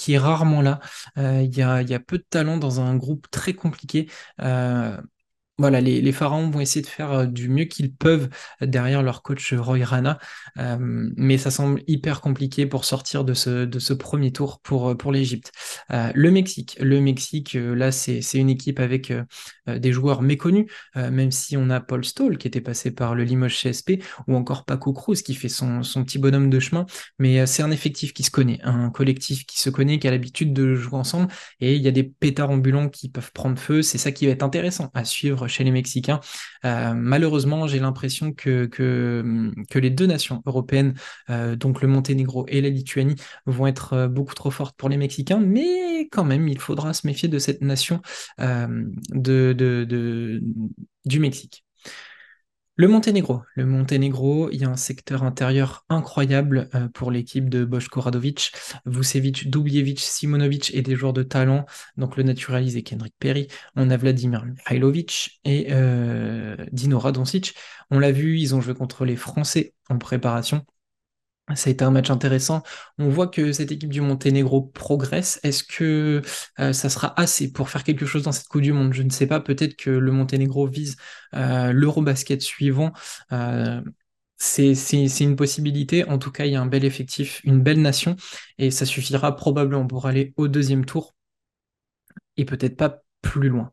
est 0.08 0.18
rarement 0.18 0.62
là. 0.62 0.80
il 1.16 1.54
y 1.54 1.62
a 1.62 2.00
peu 2.00 2.18
de 2.18 2.24
talent 2.28 2.56
dans 2.56 2.80
un 2.80 2.96
groupe 2.96 3.26
très 3.30 3.54
compliqué 3.54 4.08
voilà, 5.60 5.80
les, 5.82 6.12
pharaons 6.12 6.48
vont 6.50 6.60
essayer 6.60 6.80
de 6.80 6.86
faire 6.86 7.12
euh, 7.12 7.26
du 7.26 7.50
mieux 7.50 7.64
qu'ils 7.66 7.92
peuvent 7.94 8.30
derrière 8.62 9.02
leur 9.02 9.22
coach 9.22 9.52
Roy 9.52 9.84
Rana, 9.84 10.18
euh, 10.58 10.78
mais 10.80 11.36
ça 11.36 11.50
semble 11.50 11.82
hyper 11.86 12.22
compliqué 12.22 12.64
pour 12.66 12.86
sortir 12.86 13.24
de 13.24 13.34
ce, 13.34 13.66
de 13.66 13.78
ce 13.78 13.92
premier 13.92 14.32
tour 14.32 14.60
pour, 14.62 14.90
euh, 14.90 14.94
pour 14.94 15.12
l'Égypte. 15.12 15.52
le 15.90 16.30
Mexique, 16.30 16.78
le 16.80 17.00
Mexique, 17.00 17.54
là, 17.54 17.92
c'est 17.92 18.20
une 18.34 18.48
équipe 18.48 18.80
avec 18.80 19.12
des 19.78 19.92
joueurs 19.92 20.22
méconnus, 20.22 20.66
même 20.96 21.30
si 21.30 21.56
on 21.56 21.70
a 21.70 21.80
Paul 21.80 22.04
Stoll 22.04 22.38
qui 22.38 22.48
était 22.48 22.60
passé 22.60 22.90
par 22.90 23.14
le 23.14 23.24
Limoges 23.24 23.60
CSP, 23.62 24.02
ou 24.26 24.36
encore 24.36 24.64
Paco 24.64 24.92
Cruz 24.92 25.22
qui 25.22 25.34
fait 25.34 25.48
son, 25.48 25.82
son 25.82 26.04
petit 26.04 26.18
bonhomme 26.18 26.50
de 26.50 26.60
chemin, 26.60 26.86
mais 27.18 27.46
c'est 27.46 27.62
un 27.62 27.70
effectif 27.70 28.12
qui 28.12 28.22
se 28.22 28.30
connaît, 28.30 28.60
un 28.62 28.90
collectif 28.90 29.46
qui 29.46 29.58
se 29.60 29.70
connaît, 29.70 29.98
qui 29.98 30.08
a 30.08 30.10
l'habitude 30.10 30.52
de 30.52 30.74
jouer 30.74 30.98
ensemble, 30.98 31.28
et 31.60 31.74
il 31.74 31.82
y 31.82 31.88
a 31.88 31.92
des 31.92 32.04
pétards 32.04 32.50
ambulants 32.50 32.88
qui 32.88 33.08
peuvent 33.08 33.32
prendre 33.32 33.58
feu, 33.58 33.82
c'est 33.82 33.98
ça 33.98 34.12
qui 34.12 34.26
va 34.26 34.32
être 34.32 34.42
intéressant 34.42 34.90
à 34.94 35.04
suivre 35.04 35.48
chez 35.48 35.64
les 35.64 35.70
Mexicains. 35.70 36.20
Euh, 36.64 36.94
malheureusement, 36.94 37.66
j'ai 37.66 37.78
l'impression 37.78 38.32
que, 38.32 38.66
que, 38.66 39.78
les 39.78 39.90
deux 39.90 40.06
nations 40.06 40.42
européennes, 40.46 40.94
euh, 41.30 41.56
donc 41.56 41.82
le 41.82 41.88
Monténégro 41.88 42.46
et 42.48 42.60
la 42.60 42.68
Lituanie, 42.68 43.16
vont 43.46 43.66
être 43.66 43.92
euh, 43.94 44.08
beaucoup 44.08 44.34
trop 44.34 44.50
fortes 44.50 44.76
pour 44.76 44.88
les 44.88 44.96
Mexicains, 44.96 45.40
mais 45.40 46.08
quand 46.10 46.24
même, 46.24 46.48
il 46.48 46.58
faudra 46.58 46.92
se 46.92 47.06
méfier 47.06 47.28
de 47.28 47.38
cette 47.38 47.62
nation 47.62 48.00
de, 48.38 49.52
de, 49.52 50.42
du 51.04 51.20
Mexique. 51.20 51.64
Le 52.76 52.88
Monténégro. 52.88 53.42
Le 53.56 53.66
Monténégro, 53.66 54.48
il 54.50 54.60
y 54.62 54.64
a 54.64 54.70
un 54.70 54.76
secteur 54.76 55.22
intérieur 55.22 55.84
incroyable 55.90 56.70
euh, 56.74 56.88
pour 56.88 57.10
l'équipe 57.10 57.50
de 57.50 57.66
Boško 57.66 58.00
Radovic, 58.00 58.52
Vucevic, 58.86 59.50
Dubljevic, 59.50 60.00
Simonovic 60.00 60.74
et 60.74 60.80
des 60.80 60.96
joueurs 60.96 61.12
de 61.12 61.22
talent. 61.22 61.66
Donc 61.98 62.16
le 62.16 62.22
naturalisé 62.22 62.82
Kendrick 62.82 63.14
Perry. 63.18 63.48
On 63.76 63.90
a 63.90 63.96
Vladimir 63.98 64.46
Mihailovic 64.46 65.40
et 65.44 65.66
euh, 65.72 66.56
Dino. 66.72 67.02
On 67.90 67.98
l'a 67.98 68.12
vu, 68.12 68.38
ils 68.38 68.54
ont 68.54 68.62
joué 68.62 68.72
contre 68.74 69.04
les 69.04 69.16
Français 69.16 69.74
en 69.90 69.98
préparation. 69.98 70.64
Ça 71.56 71.68
a 71.68 71.72
été 71.72 71.84
un 71.84 71.90
match 71.90 72.10
intéressant. 72.10 72.62
On 72.98 73.08
voit 73.08 73.28
que 73.28 73.52
cette 73.52 73.72
équipe 73.72 73.90
du 73.90 74.00
Monténégro 74.00 74.62
progresse. 74.62 75.40
Est-ce 75.42 75.64
que 75.64 76.22
euh, 76.60 76.72
ça 76.72 76.88
sera 76.88 77.18
assez 77.20 77.52
pour 77.52 77.68
faire 77.68 77.84
quelque 77.84 78.06
chose 78.06 78.22
dans 78.22 78.32
cette 78.32 78.48
Coupe 78.48 78.62
du 78.62 78.72
Monde? 78.72 78.92
Je 78.94 79.02
ne 79.02 79.10
sais 79.10 79.26
pas. 79.26 79.40
Peut-être 79.40 79.76
que 79.76 79.90
le 79.90 80.12
Monténégro 80.12 80.66
vise 80.66 80.96
euh, 81.34 81.72
l'Eurobasket 81.72 82.40
suivant. 82.40 82.92
Euh, 83.32 83.80
c'est 84.36 84.72
une 85.20 85.36
possibilité. 85.36 86.04
En 86.08 86.18
tout 86.18 86.30
cas, 86.30 86.46
il 86.46 86.52
y 86.52 86.56
a 86.56 86.60
un 86.62 86.66
bel 86.66 86.84
effectif, 86.84 87.40
une 87.44 87.62
belle 87.62 87.82
nation, 87.82 88.16
et 88.58 88.70
ça 88.70 88.86
suffira 88.86 89.36
probablement 89.36 89.86
pour 89.86 90.06
aller 90.06 90.32
au 90.36 90.48
deuxième 90.48 90.84
tour 90.86 91.14
et 92.36 92.44
peut-être 92.44 92.76
pas 92.76 93.02
plus 93.22 93.48
loin. 93.48 93.72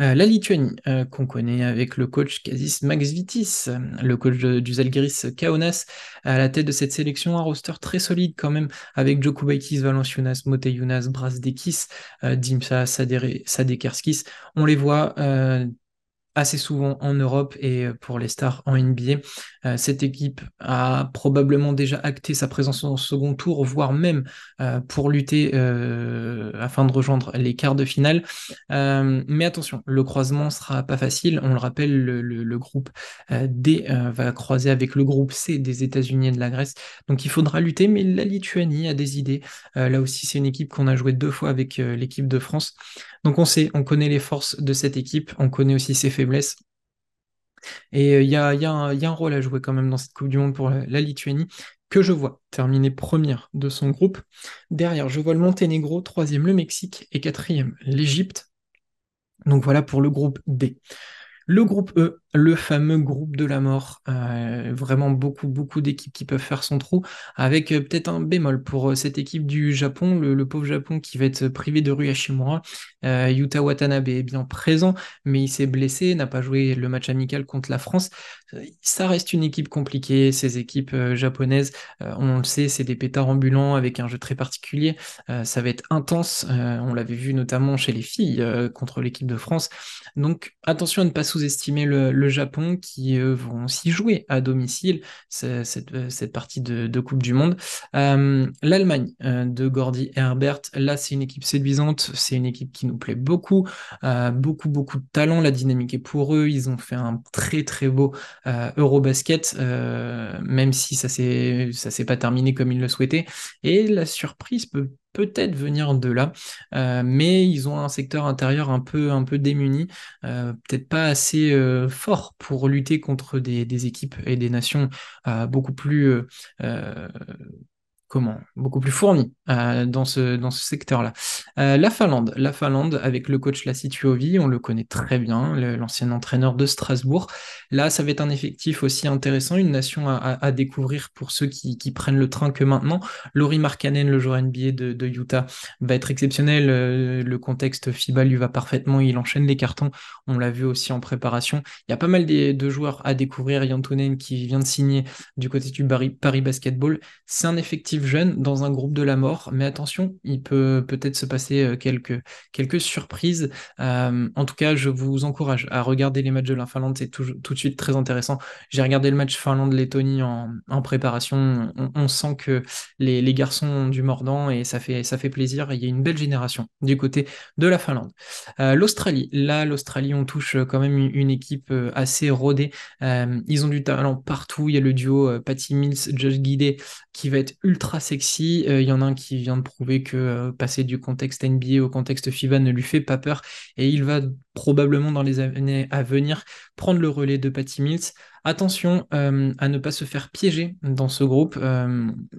Euh, 0.00 0.14
la 0.14 0.24
Lituanie, 0.26 0.76
euh, 0.86 1.04
qu'on 1.04 1.26
connaît 1.26 1.62
avec 1.62 1.96
le 1.96 2.06
coach 2.06 2.42
Kazis 2.42 2.78
Max 2.82 3.10
Vitis, 3.10 3.66
le 4.02 4.16
coach 4.16 4.36
du 4.36 4.74
Zalgiris 4.74 5.26
Kaunas, 5.36 5.84
à 6.24 6.38
la 6.38 6.48
tête 6.48 6.66
de 6.66 6.72
cette 6.72 6.92
sélection, 6.92 7.36
un 7.36 7.42
roster 7.42 7.74
très 7.80 7.98
solide 7.98 8.34
quand 8.36 8.50
même, 8.50 8.68
avec 8.94 9.22
Jokubaitis, 9.22 9.78
Valenciunas, 9.78 10.42
Moteyunas, 10.46 11.08
Brasdekis, 11.10 11.84
euh, 12.24 12.36
Dimsa, 12.36 12.86
Sadekerskis. 12.86 14.24
On 14.56 14.64
les 14.64 14.76
voit 14.76 15.14
assez 16.34 16.58
souvent 16.58 16.96
en 17.00 17.14
Europe 17.14 17.56
et 17.60 17.86
euh, 17.86 17.94
pour 18.00 18.18
les 18.18 18.28
stars 18.28 18.62
en 18.66 18.76
NBA. 18.76 19.20
Euh, 19.66 19.76
cette 19.76 20.02
équipe 20.02 20.40
a 20.60 21.10
probablement 21.12 21.72
déjà 21.72 21.98
acté 22.02 22.34
sa 22.34 22.46
présence 22.46 22.84
au 22.84 22.96
second 22.96 23.34
tour, 23.34 23.64
voire 23.64 23.92
même 23.92 24.24
euh, 24.60 24.80
pour 24.80 25.10
lutter 25.10 25.50
afin 26.58 26.84
de 26.84 26.92
rejoindre 26.92 27.32
les 27.34 27.54
quarts 27.54 27.74
de 27.74 27.84
finale. 27.84 28.22
mais 28.68 29.44
attention, 29.44 29.82
le 29.86 30.04
croisement 30.04 30.50
sera 30.50 30.82
pas 30.82 30.96
facile. 30.96 31.40
On 31.42 31.50
le 31.50 31.56
rappelle, 31.56 32.04
le, 32.04 32.58
groupe 32.58 32.90
D 33.30 33.86
va 33.88 34.32
croiser 34.32 34.70
avec 34.70 34.94
le 34.94 35.04
groupe 35.04 35.32
C 35.32 35.58
des 35.58 35.82
États-Unis 35.82 36.28
et 36.28 36.32
de 36.32 36.38
la 36.38 36.50
Grèce. 36.50 36.74
Donc 37.08 37.24
il 37.24 37.30
faudra 37.30 37.60
lutter, 37.60 37.88
mais 37.88 38.02
la 38.02 38.24
Lituanie 38.24 38.88
a 38.88 38.94
des 38.94 39.18
idées. 39.18 39.42
là 39.74 40.00
aussi, 40.00 40.26
c'est 40.26 40.38
une 40.38 40.46
équipe 40.46 40.70
qu'on 40.70 40.86
a 40.86 40.96
joué 40.96 41.12
deux 41.12 41.30
fois 41.30 41.50
avec 41.50 41.76
l'équipe 41.76 42.28
de 42.28 42.38
France. 42.38 42.74
Donc 43.24 43.38
on 43.38 43.44
sait, 43.44 43.70
on 43.74 43.84
connaît 43.84 44.08
les 44.08 44.18
forces 44.18 44.60
de 44.60 44.72
cette 44.72 44.96
équipe, 44.96 45.32
on 45.38 45.50
connaît 45.50 45.74
aussi 45.74 45.94
ses 45.94 46.10
Et 47.92 48.14
euh, 48.14 48.22
il 48.22 48.30
y, 48.30 48.36
a, 48.36 48.48
un 48.48 49.10
rôle 49.10 49.34
à 49.34 49.40
jouer 49.40 49.60
quand 49.60 49.72
même 49.72 49.90
dans 49.90 49.96
cette 49.96 50.12
Coupe 50.12 50.28
du 50.28 50.38
Monde 50.38 50.54
pour 50.54 50.70
la, 50.70 51.00
Lituanie, 51.00 51.46
que 51.88 52.02
je 52.02 52.12
vois 52.12 52.40
terminer 52.50 52.90
première 52.90 53.50
de 53.54 53.68
son 53.68 53.90
groupe. 53.90 54.20
Derrière, 54.70 55.08
je 55.08 55.20
vois 55.20 55.34
le 55.34 55.40
Monténégro, 55.40 56.00
troisième 56.00 56.46
le 56.46 56.54
Mexique 56.54 57.08
et 57.12 57.20
quatrième 57.20 57.76
l'Égypte. 57.82 58.50
Donc 59.46 59.64
voilà 59.64 59.82
pour 59.82 60.00
le 60.00 60.10
groupe 60.10 60.38
D. 60.46 60.80
Le 61.46 61.64
groupe 61.64 61.92
E, 61.96 62.20
le 62.32 62.54
fameux 62.54 62.98
groupe 62.98 63.36
de 63.36 63.44
la 63.44 63.60
mort. 63.60 64.02
Euh, 64.08 64.72
vraiment 64.74 65.10
beaucoup, 65.10 65.48
beaucoup 65.48 65.80
d'équipes 65.80 66.12
qui 66.12 66.24
peuvent 66.24 66.40
faire 66.40 66.62
son 66.62 66.78
trou, 66.78 67.02
avec 67.36 67.72
euh, 67.72 67.80
peut-être 67.80 68.08
un 68.08 68.20
bémol 68.20 68.62
pour 68.62 68.90
euh, 68.90 68.94
cette 68.94 69.18
équipe 69.18 69.46
du 69.46 69.72
Japon, 69.74 70.18
le, 70.18 70.46
pauvre 70.46 70.64
Japon 70.64 71.00
qui 71.00 71.18
va 71.18 71.24
être 71.24 71.48
privé 71.48 71.80
de 71.80 71.90
Rui 71.90 72.08
Hashimura. 72.08 72.62
Yuta 73.02 73.62
Watanabe 73.62 74.08
est 74.08 74.22
bien 74.22 74.44
présent, 74.44 74.94
mais 75.24 75.42
il 75.42 75.48
s'est 75.48 75.66
blessé, 75.66 76.14
n'a 76.14 76.26
pas 76.26 76.42
joué 76.42 76.74
le 76.74 76.88
match 76.88 77.08
amical 77.08 77.46
contre 77.46 77.70
la 77.70 77.78
France. 77.78 78.10
Ça 78.82 79.06
reste 79.06 79.32
une 79.32 79.42
équipe 79.42 79.68
compliquée, 79.68 80.32
ces 80.32 80.58
équipes 80.58 80.94
japonaises, 81.14 81.72
on 82.00 82.38
le 82.38 82.44
sait, 82.44 82.68
c'est 82.68 82.84
des 82.84 82.96
pétards 82.96 83.28
ambulants 83.28 83.74
avec 83.74 84.00
un 84.00 84.08
jeu 84.08 84.18
très 84.18 84.34
particulier. 84.34 84.96
ça 85.44 85.62
va 85.62 85.68
être 85.68 85.84
intense, 85.90 86.46
on 86.50 86.92
l'avait 86.92 87.14
vu 87.14 87.32
notamment 87.32 87.76
chez 87.76 87.92
les 87.92 88.02
filles 88.02 88.44
contre 88.74 89.00
l'équipe 89.00 89.26
de 89.26 89.36
France. 89.36 89.70
Donc 90.16 90.56
attention 90.64 91.02
à 91.02 91.04
ne 91.06 91.10
pas 91.10 91.24
sous-estimer 91.24 91.86
le 91.86 92.12
le 92.19 92.19
Japon 92.28 92.76
qui 92.76 93.18
vont 93.18 93.64
aussi 93.64 93.90
jouer 93.90 94.24
à 94.28 94.40
domicile 94.40 95.02
cette, 95.28 95.92
euh, 95.92 96.10
cette 96.10 96.32
partie 96.32 96.60
de, 96.60 97.00
Coupe 97.00 97.22
du 97.22 97.32
Monde. 97.32 97.56
Euh, 97.96 98.46
L'Allemagne 98.62 99.12
euh, 99.24 99.46
de 99.46 99.68
Gordy 99.68 100.10
Herbert, 100.16 100.60
là 100.74 100.96
c'est 100.96 101.14
une 101.14 101.22
équipe 101.22 101.44
séduisante, 101.44 102.10
c'est 102.14 102.36
une 102.36 102.44
équipe 102.44 102.72
qui 102.72 102.86
nous 102.86 102.98
plaît 102.98 103.14
beaucoup, 103.14 103.66
beaucoup 104.02 104.68
beaucoup 104.68 104.98
de 104.98 105.04
talent, 105.12 105.40
la 105.40 105.50
dynamique 105.50 105.94
est 105.94 105.98
pour 105.98 106.34
eux, 106.34 106.48
ils 106.48 106.68
ont 106.68 106.76
fait 106.76 106.94
un 106.96 107.22
très 107.32 107.64
très 107.64 107.88
beau 107.88 108.14
Eurobasket, 108.46 109.56
même 109.58 110.72
si 110.72 110.94
ça 110.94 111.08
s'est 111.08 111.70
ça 111.72 111.90
s'est 111.90 112.04
pas 112.04 112.16
terminé 112.16 112.52
comme 112.52 112.72
ils 112.72 112.80
le 112.80 112.88
souhaitaient. 112.88 113.26
Et 113.62 113.86
la 113.86 114.04
surprise 114.06 114.66
peut 114.66 114.90
peut-être 115.12 115.54
venir 115.54 115.94
de 115.94 116.10
là, 116.10 116.32
euh, 116.74 117.02
mais 117.04 117.46
ils 117.48 117.68
ont 117.68 117.78
un 117.78 117.88
secteur 117.88 118.26
intérieur 118.26 118.70
un 118.70 118.80
peu, 118.80 119.10
un 119.10 119.24
peu 119.24 119.38
démuni, 119.38 119.88
euh, 120.24 120.52
peut-être 120.68 120.88
pas 120.88 121.06
assez 121.06 121.52
euh, 121.52 121.88
fort 121.88 122.34
pour 122.38 122.68
lutter 122.68 123.00
contre 123.00 123.38
des, 123.38 123.64
des, 123.64 123.86
équipes 123.86 124.16
et 124.26 124.36
des 124.36 124.50
nations 124.50 124.88
beaucoup 125.48 125.72
plus 125.72 126.22
comment 128.10 128.40
beaucoup 128.56 128.80
plus 128.80 128.90
fourni 128.90 129.32
euh, 129.48 129.86
dans 129.86 130.04
ce, 130.04 130.36
secteur-là. 130.50 131.12
Euh, 131.58 131.76
la 131.76 131.90
Finlande, 131.90 132.34
la 132.36 132.52
Finlande 132.52 133.00
avec 133.02 133.28
le 133.28 133.38
coach 133.38 133.64
Lassi 133.64 133.88
Tuovi, 133.88 134.38
on 134.40 134.48
le 134.48 134.58
connaît 134.58 134.84
très 134.84 135.18
bien, 135.18 135.54
l'ancien 135.76 136.10
entraîneur 136.10 136.54
de 136.54 136.66
Strasbourg. 136.66 137.28
Là, 137.70 137.88
ça 137.88 138.02
va 138.02 138.10
être 138.10 138.20
un 138.20 138.30
effectif 138.30 138.82
aussi 138.82 139.06
intéressant, 139.06 139.56
une 139.56 139.70
nation 139.70 140.08
à, 140.08 140.50
découvrir 140.50 141.10
pour 141.14 141.30
ceux 141.30 141.46
qui, 141.46 141.92
prennent 141.92 142.18
le 142.18 142.28
train 142.28 142.50
que 142.50 142.64
maintenant. 142.64 143.00
Laurie 143.32 143.58
Markkanen, 143.60 144.10
le 144.10 144.18
joueur 144.18 144.42
NBA 144.42 144.72
de, 144.72 145.06
Utah, 145.06 145.46
va 145.80 145.94
être 145.94 146.10
exceptionnel. 146.10 146.68
Euh, 146.68 147.22
le 147.22 147.38
contexte 147.38 147.92
FIBA 147.92 148.24
lui 148.24 148.36
va 148.36 148.48
parfaitement, 148.48 149.00
il 149.00 149.16
enchaîne 149.18 149.46
les 149.46 149.56
cartons. 149.56 149.90
On 150.26 150.36
l'a 150.38 150.50
vu 150.50 150.64
aussi 150.64 150.92
en 150.92 150.98
préparation. 150.98 151.62
Il 151.86 151.92
y 151.92 151.94
a 151.94 151.96
pas 151.96 152.08
mal 152.08 152.26
de, 152.26 152.50
de 152.50 152.70
joueurs 152.70 153.00
à 153.06 153.14
découvrir. 153.14 153.62
Yantonen 153.62 154.16
qui 154.16 154.46
vient 154.46 154.58
de 154.58 154.66
signer 154.66 155.04
du 155.36 155.48
côté 155.48 155.70
du 155.70 155.86
Paris, 155.86 156.10
Paris 156.10 156.40
Basketball. 156.40 156.98
C'est 157.26 157.46
un 157.46 157.56
effectif 157.56 157.99
jeune 158.04 158.40
dans 158.40 158.64
un 158.64 158.70
groupe 158.70 158.92
de 158.92 159.02
la 159.02 159.16
mort, 159.16 159.50
mais 159.52 159.64
attention, 159.64 160.14
il 160.24 160.42
peut 160.42 160.84
peut-être 160.86 161.16
se 161.16 161.26
passer 161.26 161.64
euh, 161.64 161.76
quelques, 161.76 162.20
quelques 162.52 162.80
surprises. 162.80 163.50
Euh, 163.80 164.28
en 164.34 164.44
tout 164.44 164.54
cas, 164.54 164.74
je 164.74 164.88
vous 164.88 165.24
encourage 165.24 165.66
à 165.70 165.82
regarder 165.82 166.22
les 166.22 166.30
matchs 166.30 166.46
de 166.46 166.54
la 166.54 166.66
Finlande, 166.66 166.96
c'est 166.96 167.08
tout, 167.08 167.24
tout, 167.42 167.54
de 167.54 167.58
suite 167.58 167.78
très 167.78 167.96
intéressant. 167.96 168.38
J'ai 168.70 168.82
regardé 168.82 169.10
le 169.10 169.16
match 169.16 169.36
Finlande-Lettonie 169.36 170.22
en, 170.22 170.50
en, 170.68 170.82
préparation, 170.82 171.72
on, 171.94 172.08
sent 172.08 172.36
que 172.36 172.62
les, 172.98 173.22
les, 173.22 173.34
garçons 173.34 173.66
ont 173.66 173.88
du 173.88 174.02
mordant 174.02 174.50
et 174.50 174.64
ça 174.64 174.80
fait, 174.80 175.02
ça 175.02 175.18
fait 175.18 175.30
plaisir. 175.30 175.72
Il 175.72 175.80
y 175.82 175.86
a 175.86 175.88
une 175.88 176.02
belle 176.02 176.18
génération 176.18 176.66
du 176.82 176.96
côté 176.96 177.26
de 177.58 177.66
la 177.66 177.78
Finlande. 177.78 178.10
Euh, 178.58 178.74
L'Australie, 178.74 179.28
là, 179.32 179.64
l'Australie, 179.64 180.14
on 180.14 180.24
touche 180.24 180.56
quand 180.68 180.80
même 180.80 180.96
une, 180.98 181.30
équipe 181.30 181.72
assez 181.94 182.30
rodée. 182.30 182.72
ils 183.00 183.64
ont 183.64 183.68
du 183.68 183.84
talent 183.84 184.16
partout. 184.16 184.68
Il 184.68 184.74
y 184.74 184.78
a 184.78 184.80
le 184.80 184.92
duo 184.92 185.40
Patty 185.40 185.74
Mills, 185.74 186.16
Josh 186.16 186.38
Guidé 186.38 186.76
qui 187.12 187.28
va 187.28 187.38
être 187.38 187.54
ultra 187.62 187.89
sexy. 187.98 188.64
Euh, 188.68 188.80
il 188.80 188.88
y 188.88 188.92
en 188.92 189.00
a 189.00 189.04
un 189.04 189.14
qui 189.14 189.38
vient 189.38 189.56
de 189.56 189.62
prouver 189.62 190.02
que 190.04 190.16
euh, 190.16 190.52
passer 190.52 190.84
du 190.84 191.00
contexte 191.00 191.42
NBA 191.42 191.82
au 191.82 191.88
contexte 191.88 192.30
FIBA 192.30 192.60
ne 192.60 192.70
lui 192.70 192.82
fait 192.82 193.00
pas 193.00 193.18
peur. 193.18 193.42
Et 193.76 193.88
il 193.88 194.04
va 194.04 194.20
probablement 194.54 195.10
dans 195.10 195.22
les 195.24 195.40
années 195.40 195.88
à 195.90 196.02
venir 196.02 196.44
prendre 196.76 197.00
le 197.00 197.08
relais 197.08 197.38
de 197.38 197.48
Patty 197.48 197.82
Mills. 197.82 198.12
Attention 198.44 199.06
euh, 199.12 199.52
à 199.58 199.68
ne 199.68 199.78
pas 199.78 199.90
se 199.90 200.04
faire 200.04 200.30
piéger 200.30 200.76
dans 200.82 201.08
ce 201.08 201.24
groupe. 201.24 201.58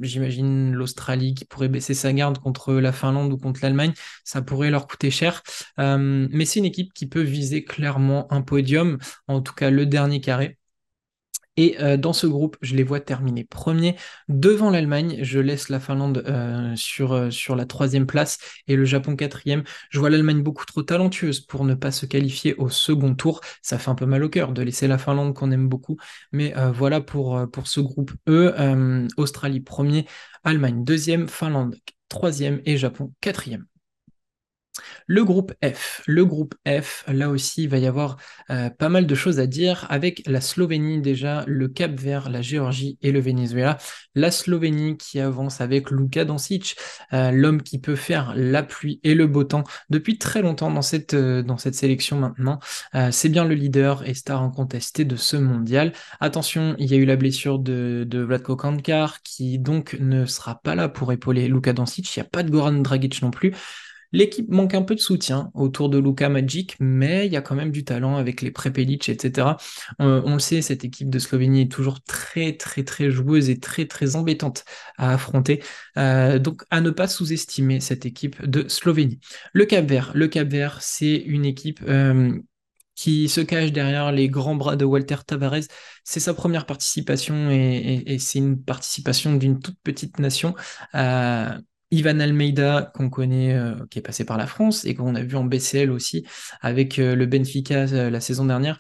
J'imagine 0.02 0.72
l'Australie 0.72 1.34
qui 1.34 1.46
pourrait 1.46 1.68
baisser 1.68 1.94
sa 1.94 2.14
garde 2.14 2.38
contre 2.38 2.74
la 2.76 2.92
Finlande 2.92 3.34
ou 3.34 3.38
contre 3.38 3.60
l'Allemagne. 3.62 3.94
Ça 4.24 4.42
pourrait 4.42 4.72
leur 4.72 4.88
coûter 4.88 5.12
cher. 5.12 5.44
mais 5.78 6.46
c'est 6.46 6.60
une 6.60 6.66
équipe 6.66 6.94
qui 6.94 7.08
peut 7.08 7.22
viser 7.22 7.64
clairement 7.64 8.32
un 8.32 8.42
podium, 8.42 8.98
en 9.28 9.42
tout 9.42 9.54
cas 9.54 9.70
le 9.70 9.86
dernier 9.86 10.22
carré. 10.22 10.58
Et 11.58 11.76
euh, 11.82 11.98
dans 11.98 12.14
ce 12.14 12.28
groupe, 12.28 12.58
je 12.62 12.76
les 12.76 12.84
vois 12.84 13.02
terminer 13.02 13.44
premier 13.44 13.98
devant 14.30 14.70
l'Allemagne. 14.70 15.20
Je 15.22 15.40
laisse 15.40 15.70
la 15.70 15.80
Finlande 15.80 16.24
euh, 16.28 16.74
sur, 16.76 17.12
euh, 17.14 17.30
sur 17.30 17.56
la 17.56 17.66
troisième 17.66 18.08
place 18.08 18.38
et 18.68 18.76
le 18.76 18.86
Japon 18.86 19.16
quatrième. 19.16 19.64
Je 19.90 20.00
vois 20.00 20.10
l'Allemagne 20.10 20.44
beaucoup 20.44 20.66
trop 20.66 20.82
talentueuse 20.82 21.42
pour 21.42 21.66
ne 21.66 21.74
pas 21.76 21.92
se 21.92 22.06
qualifier 22.06 22.56
au 22.56 22.70
second 22.70 23.16
tour. 23.16 23.42
Ça 23.62 23.78
fait 23.78 23.90
un 23.90 23.96
peu 23.96 24.06
mal 24.06 24.24
au 24.24 24.30
cœur 24.30 24.54
de 24.54 24.62
laisser 24.62 24.88
la 24.88 24.98
Finlande 24.98 25.34
qu'on 25.36 25.52
aime 25.52 25.68
beaucoup. 25.68 25.98
Mais 26.32 26.54
voilà 26.74 27.02
pour, 27.02 27.40
pour 27.52 27.68
ce 27.68 27.80
groupe 27.82 28.12
E. 28.30 29.08
Australie 29.18 29.60
premier, 29.60 30.06
Allemagne 30.44 30.84
deuxième, 30.84 31.28
Finlande 31.28 31.76
troisième 32.10 32.62
et 32.66 32.78
Japon 32.78 33.14
quatrième. 33.22 33.66
Le 35.08 35.24
groupe 35.26 35.54
F. 35.64 36.02
Le 36.08 36.26
groupe 36.26 36.56
F, 36.66 37.04
là 37.08 37.30
aussi, 37.30 37.64
il 37.64 37.70
va 37.70 37.78
y 37.78 37.88
avoir 37.88 38.18
euh, 38.50 38.70
pas 38.70 38.90
mal 38.90 39.06
de 39.06 39.16
choses 39.16 39.40
à 39.40 39.48
dire 39.48 39.86
avec 39.90 40.24
la 40.28 40.42
Slovénie 40.42 41.02
déjà, 41.02 41.44
le 41.48 41.68
Cap 41.68 42.00
Vert, 42.00 42.30
la 42.30 42.42
Géorgie 42.42 42.98
et 43.02 43.12
le 43.12 43.20
Venezuela. 43.20 43.78
La 44.16 44.32
Slovénie 44.32 44.98
qui 44.98 45.20
avance 45.20 45.62
avec 45.62 45.92
Luka 45.92 46.26
Doncic, 46.26 46.78
euh, 47.14 47.32
l'homme 47.32 47.62
qui 47.62 47.80
peut 47.80 47.96
faire 47.96 48.34
la 48.36 48.64
pluie 48.64 49.00
et 49.04 49.14
le 49.16 49.28
beau 49.28 49.44
temps 49.44 49.64
depuis 49.90 50.18
très 50.18 50.42
longtemps 50.42 50.72
dans 50.72 50.82
cette, 50.82 51.14
euh, 51.14 51.44
sélection 51.72 52.18
maintenant. 52.18 52.60
C'est 53.12 53.30
bien 53.30 53.46
le 53.46 53.56
leader 53.56 54.08
et 54.08 54.14
star 54.14 54.42
incontesté 54.42 55.06
de 55.06 55.16
ce 55.16 55.38
mondial. 55.38 55.94
Attention, 56.20 56.76
il 56.80 56.90
y 56.92 56.96
a 56.96 56.98
eu 56.98 57.06
la 57.06 57.16
blessure 57.16 57.60
de, 57.60 58.06
de 58.08 58.20
Vladko 58.20 58.56
Kankar 58.56 59.22
qui 59.22 59.60
donc 59.60 59.96
ne 60.00 60.26
sera 60.26 60.60
pas 60.62 60.76
là 60.76 60.90
pour 60.90 61.12
épauler 61.12 61.48
Luka 61.48 61.74
Doncic. 61.74 62.16
Il 62.16 62.20
n'y 62.20 62.26
a 62.26 62.30
pas 62.30 62.44
de 62.44 62.50
Goran 62.50 62.74
Dragic 62.74 63.22
non 63.22 63.32
plus. 63.32 63.54
L'équipe 64.14 64.50
manque 64.50 64.74
un 64.74 64.82
peu 64.82 64.96
de 64.96 65.00
soutien 65.00 65.52
autour 65.54 65.90
de 65.90 65.98
Luka 65.98 66.30
Magic, 66.30 66.76
mais 66.80 67.28
il 67.28 67.34
y 67.34 67.38
a 67.38 67.42
quand 67.42 67.56
même 67.56 67.72
du 67.72 67.84
talent 67.84 68.18
avec 68.18 68.42
les 68.42 68.52
Prepelic, 68.52 69.10
etc. 69.10 69.58
On, 70.00 70.34
le 70.34 70.40
sait, 70.40 70.62
cette 70.62 70.84
équipe 70.84 71.10
de 71.10 71.20
Slovénie 71.20 71.62
est 71.62 71.72
toujours 71.72 72.02
très, 72.02 72.58
très, 72.58 72.84
très 72.84 73.10
joueuse 73.10 73.50
et 73.50 73.60
très, 73.60 73.86
très 73.86 74.16
embêtante 74.16 74.66
à 74.98 75.14
affronter. 75.14 75.64
Euh, 75.98 76.40
donc, 76.40 76.64
à 76.70 76.82
ne 76.82 76.90
pas 76.90 77.08
sous-estimer 77.08 77.80
cette 77.80 78.06
équipe 78.06 78.46
de 78.46 78.68
Slovénie. 78.68 79.20
Le 79.54 79.66
Cap 79.66 79.86
Vert, 79.86 80.12
le 80.14 80.28
Cap 80.28 80.48
Vert, 80.48 80.80
c'est 80.82 81.16
une 81.16 81.46
équipe 81.46 81.82
euh, 81.88 82.34
qui 82.96 83.30
se 83.30 83.42
cache 83.42 83.72
derrière 83.72 84.12
les 84.12 84.30
grands 84.30 84.56
bras 84.56 84.76
de 84.76 84.86
Walter 84.86 85.18
Tavares. 85.26 85.68
C'est 86.04 86.20
sa 86.20 86.34
première 86.34 86.66
participation 86.66 87.50
et, 87.50 88.18
c'est 88.20 88.40
une 88.40 88.62
participation 88.62 89.36
d'une 89.36 89.60
toute 89.60 89.78
petite 89.84 90.20
nation. 90.20 90.54
Euh, 90.96 91.58
Ivan 91.92 92.20
Almeida, 92.20 92.92
qu'on 92.96 93.10
connaît, 93.10 93.54
euh, 93.54 93.76
qui 93.90 94.00
est 94.00 94.02
passé 94.02 94.24
par 94.26 94.38
la 94.38 94.48
France 94.48 94.86
et 94.86 94.96
qu'on 94.96 95.14
a 95.16 95.22
vu 95.22 95.36
en 95.36 95.44
BCL 95.44 95.92
aussi 95.92 96.26
avec 96.62 97.00
euh, 97.00 97.16
le 97.16 97.26
Benfica 97.26 97.86
euh, 97.92 98.10
la 98.10 98.22
saison 98.22 98.46
dernière. 98.46 98.78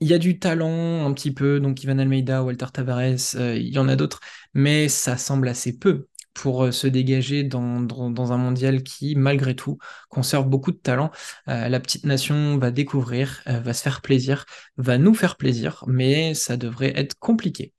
il 0.00 0.08
y 0.08 0.14
a 0.14 0.18
du 0.18 0.38
talent 0.38 1.06
un 1.06 1.12
petit 1.12 1.32
peu, 1.32 1.60
donc 1.60 1.82
Ivan 1.84 1.98
Almeida, 1.98 2.42
Walter 2.42 2.66
Tavares, 2.72 3.34
il 3.34 3.68
y 3.68 3.78
en 3.78 3.88
a 3.88 3.96
d'autres, 3.96 4.20
mais 4.52 4.88
ça 4.88 5.16
semble 5.16 5.48
assez 5.48 5.78
peu 5.78 6.08
pour 6.34 6.72
se 6.74 6.88
dégager 6.88 7.44
dans, 7.44 7.80
dans, 7.80 8.32
un 8.32 8.36
mondial 8.36 8.82
qui, 8.82 9.14
malgré 9.14 9.54
tout, 9.54 9.78
conserve 10.08 10.48
beaucoup 10.48 10.72
de 10.72 10.76
talent. 10.76 11.10
la 11.46 11.80
petite 11.80 12.04
nation 12.04 12.58
va 12.58 12.72
découvrir, 12.72 13.40
va 13.46 13.72
se 13.72 13.82
faire 13.82 14.02
plaisir, 14.02 14.44
va 14.76 14.98
nous 14.98 15.14
faire 15.14 15.36
plaisir, 15.36 15.84
mais 15.86 16.34
ça 16.34 16.56
devrait 16.56 16.92
être 16.96 17.14
compliqué. 17.20 17.72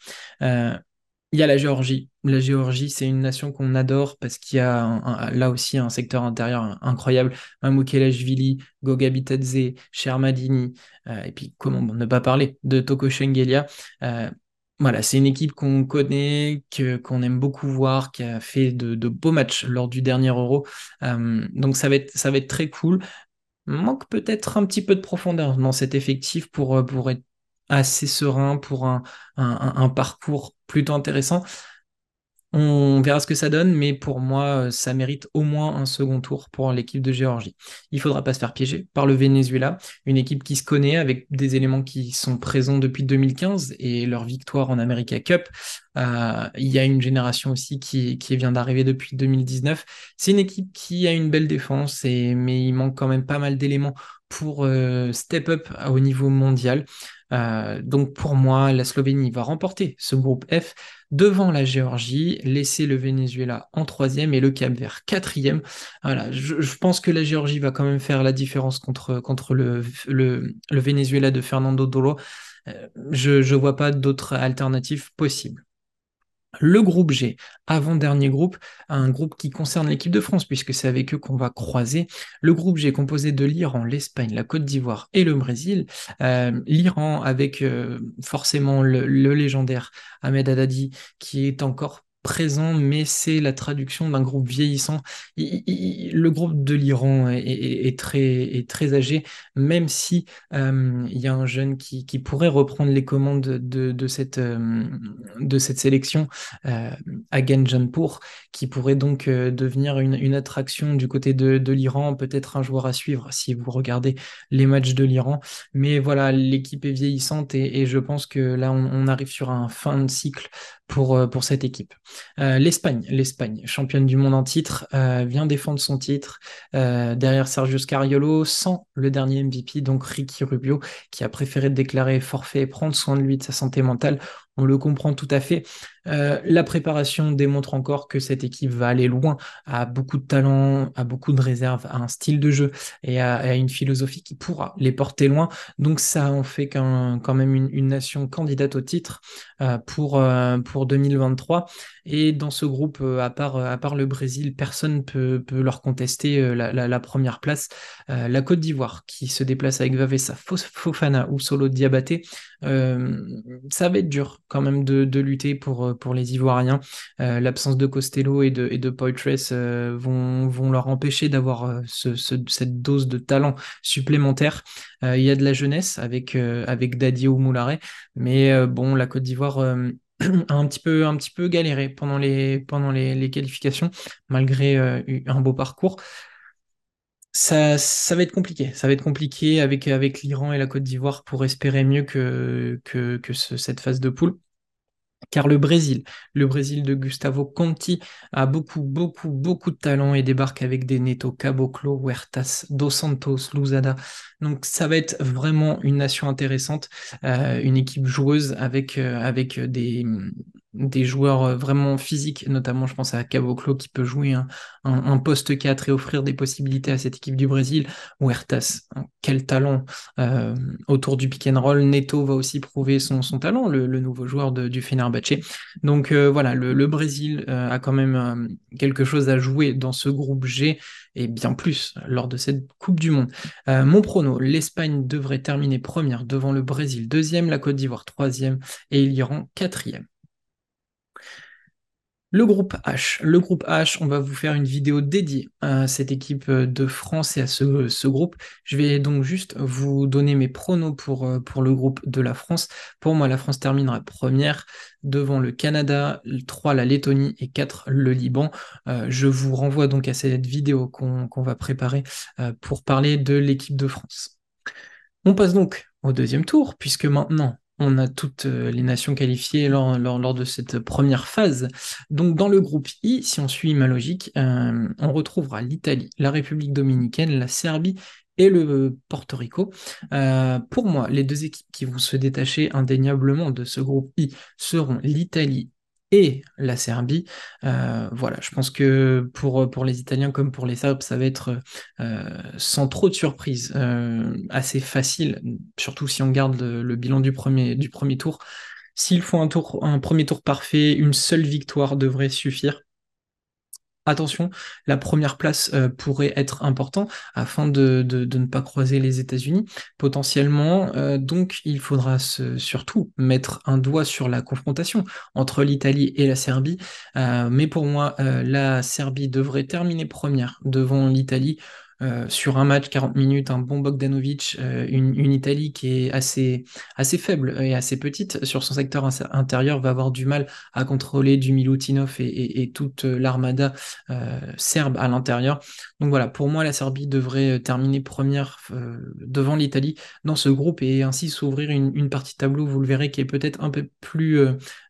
Il 1.35 1.39
y 1.39 1.43
a 1.43 1.47
la 1.47 1.57
Géorgie. 1.57 2.09
La 2.23 2.39
Géorgie, 2.39 2.89
c'est 2.89 3.05
une 3.05 3.19
nation 3.19 3.51
qu'on 3.51 3.75
adore 3.75 4.15
parce 4.19 4.37
qu'il 4.37 4.55
y 4.55 4.61
a 4.61 5.31
là 5.33 5.49
aussi 5.49 5.77
un 5.77 5.89
secteur 5.89 6.23
intérieur 6.23 6.77
incroyable. 6.81 7.33
Mamoukelashvili, 7.61 8.59
Goga 8.83 9.09
Bitadze, 9.09 9.73
Shermadini, 9.91 10.73
euh, 11.09 11.23
et 11.23 11.33
puis 11.33 11.53
comment 11.57 11.81
ne 11.81 12.05
pas 12.05 12.21
parler 12.21 12.57
de 12.63 12.79
Toko 12.79 13.09
Shengelia. 13.09 13.65
Euh, 14.01 14.31
voilà, 14.79 15.01
c'est 15.01 15.17
une 15.17 15.25
équipe 15.25 15.51
qu'on 15.51 15.83
connaît, 15.83 16.63
que, 16.71 16.95
qu'on 16.95 17.21
aime 17.21 17.41
beaucoup 17.41 17.67
voir, 17.67 18.13
qui 18.13 18.23
a 18.23 18.39
fait 18.39 18.71
de, 18.71 19.09
beaux 19.09 19.33
matchs 19.33 19.65
lors 19.65 19.89
du 19.89 20.01
dernier 20.01 20.29
Euro. 20.29 20.65
Euh, 21.03 21.45
donc 21.53 21.75
ça 21.75 21.89
va, 21.89 21.95
être, 21.95 22.11
ça 22.17 22.31
va 22.31 22.37
être 22.37 22.47
très 22.47 22.69
cool. 22.69 23.03
Manque 23.65 24.07
peut-être 24.07 24.55
un 24.55 24.65
petit 24.65 24.85
peu 24.85 24.95
de 24.95 25.01
profondeur 25.01 25.57
dans 25.57 25.73
cet 25.73 25.95
effectif 25.95 26.49
pour, 26.49 26.85
pour 26.85 27.11
être 27.11 27.23
assez 27.67 28.07
serein 28.07 28.57
pour 28.57 28.85
un, 28.85 29.03
un, 29.37 29.89
parcours 29.89 30.54
plutôt 30.67 30.93
intéressant. 30.93 31.43
On 32.57 33.01
verra 33.01 33.19
ce 33.19 33.27
que 33.27 33.35
ça 33.35 33.49
donne, 33.49 33.73
mais 33.73 33.93
pour 33.93 34.21
moi, 34.21 34.71
ça 34.71 34.93
mérite 34.93 35.27
au 35.33 35.41
moins 35.41 35.75
un 35.75 35.85
second 35.85 36.21
tour 36.21 36.49
pour 36.49 36.71
l'équipe 36.71 37.01
de 37.01 37.11
Géorgie. 37.11 37.53
Il 37.91 37.97
ne 37.97 38.01
faudra 38.01 38.23
pas 38.23 38.33
se 38.33 38.39
faire 38.39 38.53
piéger 38.53 38.87
par 38.93 39.05
le 39.05 39.13
Venezuela, 39.13 39.77
une 40.05 40.15
équipe 40.15 40.41
qui 40.41 40.55
se 40.55 40.63
connaît 40.63 40.95
avec 40.95 41.27
des 41.31 41.57
éléments 41.57 41.83
qui 41.83 42.13
sont 42.13 42.37
présents 42.37 42.77
depuis 42.77 43.03
2015 43.03 43.75
et 43.77 44.05
leur 44.05 44.23
victoire 44.23 44.69
en 44.69 44.79
America 44.79 45.19
Cup. 45.19 45.49
Euh, 45.97 46.47
il 46.55 46.67
y 46.67 46.79
a 46.79 46.85
une 46.85 47.01
génération 47.01 47.51
aussi 47.51 47.77
qui, 47.77 48.17
vient 48.37 48.53
d'arriver 48.53 48.85
depuis 48.85 49.17
2019. 49.17 49.83
C'est 50.15 50.31
une 50.31 50.39
équipe 50.39 50.71
qui 50.71 51.09
a 51.09 51.11
une 51.11 51.29
belle 51.29 51.49
défense, 51.49 52.05
et, 52.05 52.35
mais 52.35 52.63
il 52.65 52.71
manque 52.71 52.97
quand 52.97 53.09
même 53.09 53.25
pas 53.25 53.37
mal 53.37 53.57
d'éléments 53.57 53.95
pour 54.29 54.65
euh, 54.65 55.11
step 55.11 55.49
up 55.49 55.69
au 55.87 55.99
niveau 55.99 56.29
mondial. 56.29 56.85
Euh, 57.33 57.81
donc 57.81 58.13
pour 58.13 58.35
moi, 58.35 58.71
la 58.71 58.85
Slovénie 58.85 59.31
va 59.31 59.43
remporter 59.43 59.95
ce 59.97 60.15
groupe 60.15 60.45
F 60.53 60.75
devant 61.11 61.51
la 61.51 61.65
Géorgie, 61.65 62.39
laisser 62.43 62.85
le 62.85 62.95
Venezuela 62.95 63.69
en 63.73 63.85
troisième 63.85 64.33
et 64.33 64.39
le 64.39 64.51
Cap 64.51 64.73
Vert 64.73 65.05
quatrième. 65.05 65.61
Voilà, 66.03 66.31
je, 66.31 66.77
pense 66.77 66.99
que 66.99 67.11
la 67.11 67.23
Géorgie 67.23 67.59
va 67.59 67.71
quand 67.71 67.83
même 67.83 67.99
faire 67.99 68.23
la 68.23 68.31
différence 68.31 68.79
contre, 68.79 69.19
contre 69.19 69.55
le, 69.55 69.83
le, 70.07 70.53
Venezuela 70.71 71.31
de 71.31 71.41
Fernando 71.41 71.87
Dolo. 71.87 72.17
je 73.11 73.31
ne 73.31 73.55
vois 73.55 73.75
pas 73.75 73.91
d'autres 73.91 74.33
alternatives 74.33 75.11
possibles. 75.15 75.64
Le 76.59 76.81
groupe 76.81 77.11
G, 77.11 77.37
avant-dernier 77.67 78.29
groupe, 78.29 78.57
un 78.89 79.09
groupe 79.09 79.35
qui 79.37 79.49
concerne 79.49 79.89
l'équipe 79.89 80.11
de 80.11 80.21
France, 80.21 80.45
puisque 80.45 80.73
c'est 80.73 80.87
avec 80.87 81.13
eux 81.13 81.17
qu'on 81.17 81.35
va 81.35 81.49
croiser. 81.49 82.07
Le 82.41 82.53
groupe 82.53 82.77
G 82.77 82.91
composé 82.91 83.31
de 83.31 83.45
l'Iran, 83.45 83.83
l'Espagne, 83.83 84.33
la 84.33 84.43
Côte 84.43 84.65
d'Ivoire 84.65 85.09
et 85.13 85.23
le 85.23 85.33
Brésil. 85.33 85.85
Euh, 86.21 86.61
L'Iran 86.67 87.21
avec 87.21 87.61
euh, 87.61 87.99
forcément 88.23 88.81
le, 88.81 89.05
le, 89.05 89.33
légendaire 89.33 89.91
Ahmed 90.21 90.47
Haddadi, 90.47 90.91
qui 91.19 91.47
est 91.47 91.63
encore 91.63 92.04
présent, 92.25 92.73
mais 92.73 93.05
c'est 93.05 93.39
la 93.39 93.53
traduction 93.53 94.09
d'un 94.09 94.21
groupe 94.21 94.47
vieillissant. 94.47 95.01
le 95.37 96.29
groupe 96.29 96.63
de 96.63 96.73
l'Iran 96.73 97.29
est, 97.29 97.99
très, 97.99 98.65
très 98.67 98.95
âgé, 98.95 99.23
même 99.55 99.87
si 99.87 100.25
euh, 100.53 101.05
il 101.11 101.19
y 101.19 101.27
a 101.27 101.35
un 101.35 101.45
jeune 101.45 101.77
qui, 101.77 102.03
pourrait 102.19 102.47
reprendre 102.47 102.91
les 102.91 103.05
commandes 103.05 103.45
de, 103.45 104.07
cette, 104.07 104.39
euh, 104.39 104.85
de 105.39 105.59
cette 105.59 105.77
sélection, 105.77 106.27
euh, 106.65 106.89
Janpour, 107.65 108.21
qui 108.51 108.65
pourrait 108.65 108.95
donc 108.95 109.27
euh, 109.27 109.51
devenir 109.51 109.99
une, 109.99 110.33
attraction 110.33 110.95
du 110.95 111.07
côté 111.07 111.35
de, 111.35 111.71
l'Iran, 111.71 112.15
peut-être 112.15 112.57
un 112.57 112.63
joueur 112.63 112.87
à 112.87 112.93
suivre 112.93 113.27
si 113.31 113.53
vous 113.53 113.69
regardez 113.69 114.15
les 114.49 114.65
matchs 114.65 114.95
de 114.95 115.03
l'Iran. 115.03 115.41
Mais 115.73 115.99
voilà, 115.99 116.31
l'équipe 116.31 116.85
est 116.85 116.91
vieillissante 116.91 117.53
et, 117.53 117.85
je 117.85 117.99
pense 117.99 118.25
que 118.25 118.39
là, 118.39 118.71
on 118.71 119.05
arrive 119.07 119.29
sur 119.29 119.51
un 119.51 119.69
fin 119.69 119.99
de 120.03 120.09
cycle 120.09 120.49
pour, 120.87 121.15
euh, 121.15 121.27
pour 121.27 121.43
cette 121.43 121.63
équipe. 121.63 121.93
Euh, 122.39 122.59
L'Espagne, 122.59 123.05
l'Espagne, 123.09 123.61
championne 123.65 124.05
du 124.05 124.17
monde 124.17 124.33
en 124.33 124.43
titre, 124.43 124.87
euh, 124.93 125.25
vient 125.25 125.45
défendre 125.45 125.79
son 125.79 125.97
titre 125.97 126.39
derrière 126.73 127.47
Sergio 127.47 127.77
Scariolo 127.77 128.45
sans 128.45 128.87
le 128.93 129.11
dernier 129.11 129.43
MVP, 129.43 129.81
donc 129.81 130.05
Ricky 130.05 130.43
Rubio, 130.43 130.79
qui 131.11 131.23
a 131.23 131.29
préféré 131.29 131.69
déclarer 131.69 132.19
forfait 132.19 132.61
et 132.61 132.67
prendre 132.67 132.95
soin 132.95 133.15
de 133.15 133.21
lui, 133.21 133.37
de 133.37 133.43
sa 133.43 133.51
santé 133.51 133.81
mentale 133.81 134.19
on 134.57 134.65
le 134.65 134.77
comprend 134.77 135.13
tout 135.13 135.27
à 135.31 135.39
fait. 135.39 135.63
Euh, 136.07 136.39
la 136.43 136.63
préparation 136.63 137.31
démontre 137.31 137.73
encore 137.73 138.07
que 138.07 138.19
cette 138.19 138.43
équipe 138.43 138.71
va 138.71 138.87
aller 138.89 139.07
loin, 139.07 139.37
a 139.65 139.85
beaucoup 139.85 140.17
de 140.17 140.25
talent, 140.25 140.91
a 140.95 141.03
beaucoup 141.03 141.33
de 141.33 141.41
réserve, 141.41 141.85
a 141.87 141.97
un 141.97 142.07
style 142.07 142.39
de 142.39 142.51
jeu 142.51 142.71
et 143.03 143.21
a, 143.21 143.55
une 143.55 143.69
philosophie 143.69 144.23
qui 144.23 144.35
pourra 144.35 144.75
les 144.77 144.91
porter 144.91 145.27
loin. 145.27 145.49
Donc 145.79 145.99
ça 145.99 146.31
en 146.31 146.43
fait 146.43 146.67
quand 146.69 147.33
même 147.33 147.55
une, 147.55 147.85
nation 147.85 148.27
candidate 148.27 148.75
au 148.75 148.81
titre 148.81 149.21
euh, 149.61 149.77
pour, 149.77 150.19
euh, 150.19 150.57
pour 150.59 150.85
2023. 150.85 151.65
Et 152.05 152.33
dans 152.33 152.51
ce 152.51 152.65
groupe, 152.65 153.01
à 153.01 153.29
part, 153.29 153.57
à 153.57 153.77
part 153.77 153.95
le 153.95 154.05
Brésil, 154.05 154.55
personne 154.55 154.97
ne 154.97 155.01
peut, 155.01 155.43
peut, 155.45 155.61
leur 155.61 155.81
contester 155.81 156.53
la, 156.55 156.99
première 156.99 157.39
place. 157.39 157.69
la 158.07 158.41
Côte 158.41 158.59
d'Ivoire 158.59 159.05
qui 159.05 159.27
se 159.27 159.43
déplace 159.43 159.81
avec 159.81 159.95
Vavessa 159.95 160.35
Fofana 160.35 161.27
ou 161.31 161.39
Solo 161.39 161.67
Diabaté, 161.67 162.23
ça 162.61 163.89
va 163.89 163.97
être 163.97 164.09
dur 164.09 164.41
quand 164.47 164.61
même 164.61 164.83
de, 164.83 165.19
lutter 165.19 165.55
pour, 165.55 165.94
pour 165.95 166.13
les 166.13 166.33
Ivoiriens. 166.33 166.79
Euh, 167.19 167.39
l'absence 167.39 167.77
de 167.77 167.85
Costello 167.85 168.43
et 168.43 168.51
de, 168.51 168.67
et 168.71 168.77
de 168.77 168.89
Poitres 168.89 169.51
euh, 169.51 169.95
vont, 169.97 170.47
vont 170.47 170.71
leur 170.71 170.87
empêcher 170.87 171.29
d'avoir 171.29 171.81
cette 171.85 172.81
dose 172.81 173.07
de 173.07 173.17
talent 173.17 173.55
supplémentaire. 173.81 174.63
Il 175.03 175.21
y 175.21 175.29
a 175.29 175.35
de 175.35 175.43
la 175.43 175.53
jeunesse 175.53 175.99
avec, 175.99 176.35
avec 176.35 176.97
Daddy 176.97 177.27
ou 177.27 177.37
Moularet, 177.37 177.79
mais 178.15 178.65
bon, 178.67 178.95
la 178.95 179.05
Côte 179.07 179.23
d'Ivoire 179.23 179.59
a 180.19 180.53
un 180.53 180.67
petit 180.67 180.79
peu 180.79 181.05
un 181.05 181.15
petit 181.15 181.29
peu 181.31 181.47
galéré 181.47 181.89
pendant 181.89 182.17
les 182.17 182.59
pendant 182.59 182.91
les, 182.91 183.29
qualifications 183.29 183.91
malgré 184.29 184.77
un 184.77 185.41
beau 185.41 185.53
parcours 185.53 185.97
ça, 187.35 187.77
ça 187.77 188.15
va 188.15 188.23
être 188.23 188.31
compliqué. 188.31 188.71
Ça 188.73 188.87
va 188.87 188.93
être 188.93 189.03
compliqué 189.03 189.59
avec, 189.61 189.87
avec 189.89 190.21
l'Iran 190.23 190.53
et 190.53 190.57
la 190.57 190.67
Côte 190.67 190.83
d'Ivoire 190.83 191.23
pour 191.25 191.43
espérer 191.45 191.83
mieux 191.83 192.03
que, 192.03 192.79
que, 192.85 193.17
que 193.17 193.33
cette 193.33 193.81
phase 193.81 193.99
de 193.99 194.09
poule. 194.09 194.39
Car 195.31 195.47
le 195.47 195.57
Brésil, 195.57 196.03
le 196.33 196.45
Brésil 196.47 196.83
de 196.83 196.93
Gustavo 196.93 197.45
Conti 197.45 197.99
a 198.31 198.45
beaucoup, 198.45 198.81
beaucoup, 198.81 199.29
beaucoup 199.29 199.71
de 199.71 199.75
talent 199.75 200.13
et 200.13 200.23
débarque 200.23 200.61
avec 200.61 200.85
des 200.85 200.99
Neto, 200.99 201.31
Caboclo, 201.31 201.97
Huertas, 201.97 202.65
Dos 202.69 202.89
Santos, 202.89 203.49
Luzada. 203.53 203.95
Donc 204.41 204.65
ça 204.65 204.87
va 204.87 204.97
être 204.97 205.15
vraiment 205.21 205.81
une 205.81 205.97
nation 205.97 206.29
intéressante, 206.29 206.89
euh, 207.23 207.59
une 207.61 207.77
équipe 207.77 208.05
joueuse 208.05 208.53
avec, 208.59 208.97
euh, 208.97 209.19
avec 209.19 209.59
des, 209.59 210.05
des 210.75 211.05
joueurs 211.05 211.43
euh, 211.43 211.55
vraiment 211.55 211.97
physiques, 211.97 212.47
notamment 212.47 212.85
je 212.85 212.95
pense 212.95 213.13
à 213.13 213.23
Caboclo 213.23 213.75
qui 213.75 213.89
peut 213.89 214.03
jouer 214.03 214.35
un, 214.83 215.17
poste 215.17 215.57
4 215.57 215.89
et 215.89 215.91
offrir 215.91 216.21
des 216.21 216.33
possibilités 216.33 216.91
à 216.91 216.97
cette 216.97 217.15
équipe 217.15 217.35
du 217.35 217.47
Brésil. 217.47 217.87
Huertas, 218.19 218.81
hein, 218.95 219.05
quel 219.21 219.45
talent 219.45 219.85
euh, 220.19 220.53
autour 220.87 221.17
du 221.17 221.29
pick 221.29 221.47
and 221.47 221.59
roll. 221.59 221.83
Neto 221.83 222.25
va 222.25 222.33
aussi 222.33 222.59
prouver 222.59 222.99
son, 222.99 223.21
talent, 223.39 223.67
le, 223.67 223.87
nouveau 223.99 224.27
joueur 224.27 224.51
du 224.51 224.81
Fenerbahce. 224.81 225.33
Donc 225.81 226.11
euh, 226.11 226.29
voilà, 226.29 226.53
le, 226.53 226.85
Brésil 226.87 227.45
a 227.47 227.79
quand 227.79 227.93
même 227.93 228.49
quelque 228.77 229.05
chose 229.05 229.29
à 229.29 229.39
jouer 229.39 229.73
dans 229.73 229.91
ce 229.91 230.09
groupe 230.09 230.45
G 230.45 230.79
et 231.15 231.27
bien 231.27 231.53
plus 231.53 231.95
lors 232.07 232.27
de 232.27 232.37
cette 232.37 232.67
Coupe 232.77 232.99
du 232.99 233.09
Monde. 233.09 233.31
mon 233.67 234.01
prono, 234.01 234.37
l'Espagne 234.39 235.07
devrait 235.07 235.41
terminer 235.41 235.79
première 235.79 236.25
devant 236.25 236.51
le 236.51 236.61
Brésil, 236.61 237.07
deuxième, 237.07 237.49
la 237.49 237.57
Côte 237.57 237.77
d'Ivoire 237.77 238.05
troisième 238.05 238.59
et 238.91 239.05
l'Iran 239.05 239.49
quatrième. 239.55 240.05
Le 242.31 242.45
groupe 242.45 242.75
H. 242.85 243.19
Le 243.23 243.39
groupe 243.39 243.63
H, 243.65 243.97
on 244.01 244.07
va 244.07 244.19
vous 244.19 244.33
faire 244.33 244.55
une 244.55 244.65
vidéo 244.65 244.99
dédiée 244.99 245.47
à 245.61 245.87
cette 245.87 246.11
équipe 246.11 246.51
de 246.51 246.87
France 246.87 247.37
et 247.37 247.41
à 247.41 247.47
ce, 247.47 248.07
groupe. 248.07 248.35
Je 248.65 248.75
vais 248.75 248.99
donc 248.99 249.23
juste 249.23 249.55
vous 249.57 250.05
donner 250.05 250.35
mes 250.35 250.49
pronos 250.49 250.93
pour, 250.97 251.25
euh, 251.25 251.39
pour 251.39 251.61
le 251.61 251.73
groupe 251.73 252.01
de 252.05 252.19
la 252.19 252.33
France. 252.33 252.67
Pour 252.99 253.15
moi, 253.15 253.29
la 253.29 253.37
France 253.37 253.59
terminera 253.59 254.01
première 254.01 254.65
devant 255.03 255.39
le 255.39 255.53
Canada, 255.53 256.21
3 256.45 256.73
la 256.73 256.83
Lettonie 256.83 257.35
et 257.39 257.47
4 257.47 257.85
le 257.87 258.11
Liban. 258.11 258.51
Euh, 258.89 259.05
je 259.09 259.27
vous 259.27 259.55
renvoie 259.55 259.87
donc 259.87 260.09
à 260.09 260.13
cette 260.13 260.45
vidéo 260.45 260.89
qu'on 260.89 261.29
va 261.37 261.55
préparer 261.55 262.03
euh, 262.39 262.51
pour 262.59 262.83
parler 262.83 263.17
de 263.17 263.35
l'équipe 263.35 263.77
de 263.77 263.87
France. 263.87 264.39
On 265.23 265.35
passe 265.35 265.53
donc 265.53 265.85
au 266.03 266.11
deuxième 266.11 266.43
tour, 266.43 266.75
puisque 266.77 267.05
maintenant 267.05 267.57
on 267.79 267.97
a 267.97 268.07
toutes 268.07 268.45
euh, 268.45 268.71
les 268.71 268.81
nations 268.81 269.15
qualifiées 269.15 269.67
lors, 269.69 270.33
de 270.33 270.43
cette 270.43 270.79
première 270.79 271.27
phase. 271.27 271.67
Donc 272.09 272.35
dans 272.35 272.47
le 272.47 272.61
groupe 272.61 272.87
I, 273.03 273.23
si 273.23 273.39
on 273.39 273.47
suit 273.47 273.73
ma 273.73 273.87
logique, 273.87 274.31
euh, 274.37 274.87
on 274.99 275.13
retrouvera 275.13 275.61
l'Italie, 275.61 276.09
la 276.17 276.31
République 276.31 276.73
dominicaine, 276.73 277.37
la 277.37 277.47
Serbie 277.47 277.95
et 278.37 278.49
le 278.49 278.97
Porto 279.07 279.37
Rico. 279.37 279.71
Euh, 280.13 280.59
pour 280.69 280.85
moi, 280.85 281.07
les 281.09 281.23
deux 281.23 281.45
équipes 281.45 281.67
qui 281.71 281.85
vont 281.85 281.97
se 281.97 282.17
détacher 282.17 282.69
indéniablement 282.73 283.51
de 283.51 283.63
ce 283.63 283.81
groupe 283.81 284.11
I 284.17 284.33
seront 284.57 284.99
l'Italie 285.03 285.69
la 286.57 286.77
Serbie. 286.77 287.25
Euh, 287.63 288.09
voilà, 288.11 288.37
je 288.41 288.49
pense 288.51 288.69
que 288.69 289.29
pour, 289.33 289.85
les 289.85 289.99
Italiens 289.99 290.31
comme 290.31 290.51
pour 290.51 290.65
les 290.65 290.75
Serbes, 290.75 291.01
ça 291.01 291.17
va 291.17 291.25
être 291.25 291.59
euh, 291.99 292.41
sans 292.57 292.87
trop 292.87 293.09
de 293.09 293.13
surprise, 293.13 293.73
euh, 293.75 294.35
assez 294.49 294.79
facile, 294.79 295.41
surtout 295.77 296.07
si 296.07 296.21
on 296.21 296.31
garde 296.31 296.61
le, 296.61 296.95
bilan 296.95 297.19
du 297.19 297.33
premier, 297.33 297.75
du 297.75 297.89
premier 297.89 298.17
tour. 298.17 298.39
S'il 298.95 299.21
faut 299.21 299.39
un, 299.39 299.47
tour, 299.47 299.83
un 299.83 299.99
premier 299.99 300.25
tour 300.25 300.41
parfait, 300.41 300.93
une 300.93 301.13
seule 301.13 301.43
victoire 301.43 301.97
devrait 301.97 302.29
suffire. 302.29 302.84
Attention, 304.07 304.51
la 304.85 304.97
première 304.97 305.35
place 305.35 305.71
euh, 305.73 305.89
pourrait 305.89 306.33
être 306.35 306.63
important 306.63 307.07
afin 307.33 307.67
de, 307.67 308.05
ne 308.07 308.45
pas 308.45 308.61
croiser 308.61 308.99
les 308.99 309.19
États-Unis 309.19 309.65
potentiellement. 309.97 310.91
Euh, 310.95 311.17
donc, 311.17 311.61
il 311.65 311.79
faudra 311.79 312.19
surtout 312.19 313.11
mettre 313.17 313.61
un 313.65 313.79
doigt 313.79 314.05
sur 314.05 314.29
la 314.29 314.43
confrontation 314.43 315.05
entre 315.33 315.63
l'Italie 315.63 316.13
et 316.17 316.27
la 316.27 316.35
Serbie. 316.35 316.77
Euh, 317.17 317.49
mais 317.49 317.65
pour 317.65 317.85
moi, 317.85 318.15
la 318.19 318.83
Serbie 318.83 319.27
devrait 319.27 319.65
terminer 319.65 320.05
première 320.05 320.59
devant 320.63 321.07
l'Italie. 321.07 321.57
Euh, 322.01 322.27
sur 322.27 322.57
un 322.57 322.65
match 322.65 322.89
40 322.89 323.15
minutes, 323.15 323.51
un 323.51 323.59
bon 323.59 323.79
Bogdanovic, 323.79 324.57
euh, 324.59 324.85
une, 324.89 325.17
une, 325.17 325.31
Italie 325.31 325.71
qui 325.71 326.05
est 326.05 326.11
assez, 326.11 326.65
assez 326.97 327.17
faible 327.17 327.55
et 327.61 327.73
assez 327.73 327.97
petite 327.97 328.43
sur 328.43 328.63
son 328.63 328.73
secteur 328.73 329.07
intérieur 329.31 329.79
va 329.79 329.91
avoir 329.91 330.11
du 330.11 330.25
mal 330.25 330.47
à 330.73 330.83
contrôler 330.83 331.37
du 331.37 331.53
Milutinov 331.53 332.15
et, 332.19 332.71
toute 332.73 333.05
l'armada 333.05 333.73
euh, 334.09 334.41
serbe 334.57 334.97
à 334.97 335.07
l'intérieur. 335.07 335.59
Donc 336.01 336.09
voilà, 336.09 336.27
pour 336.27 336.49
moi, 336.49 336.65
la 336.65 336.73
Serbie 336.73 337.07
devrait 337.07 337.59
terminer 337.61 338.01
première 338.01 338.59
devant 339.15 339.55
l'Italie 339.55 339.95
dans 340.25 340.35
ce 340.35 340.49
groupe 340.49 340.81
et 340.81 341.03
ainsi 341.03 341.29
s'ouvrir 341.29 341.69
une, 341.69 341.91
une, 341.95 342.09
partie 342.09 342.35
tableau, 342.35 342.65
vous 342.65 342.81
le 342.81 342.87
verrez, 342.87 343.11
qui 343.11 343.21
est 343.21 343.25
peut-être 343.25 343.63
un 343.63 343.69
peu 343.69 343.89
plus 344.01 344.39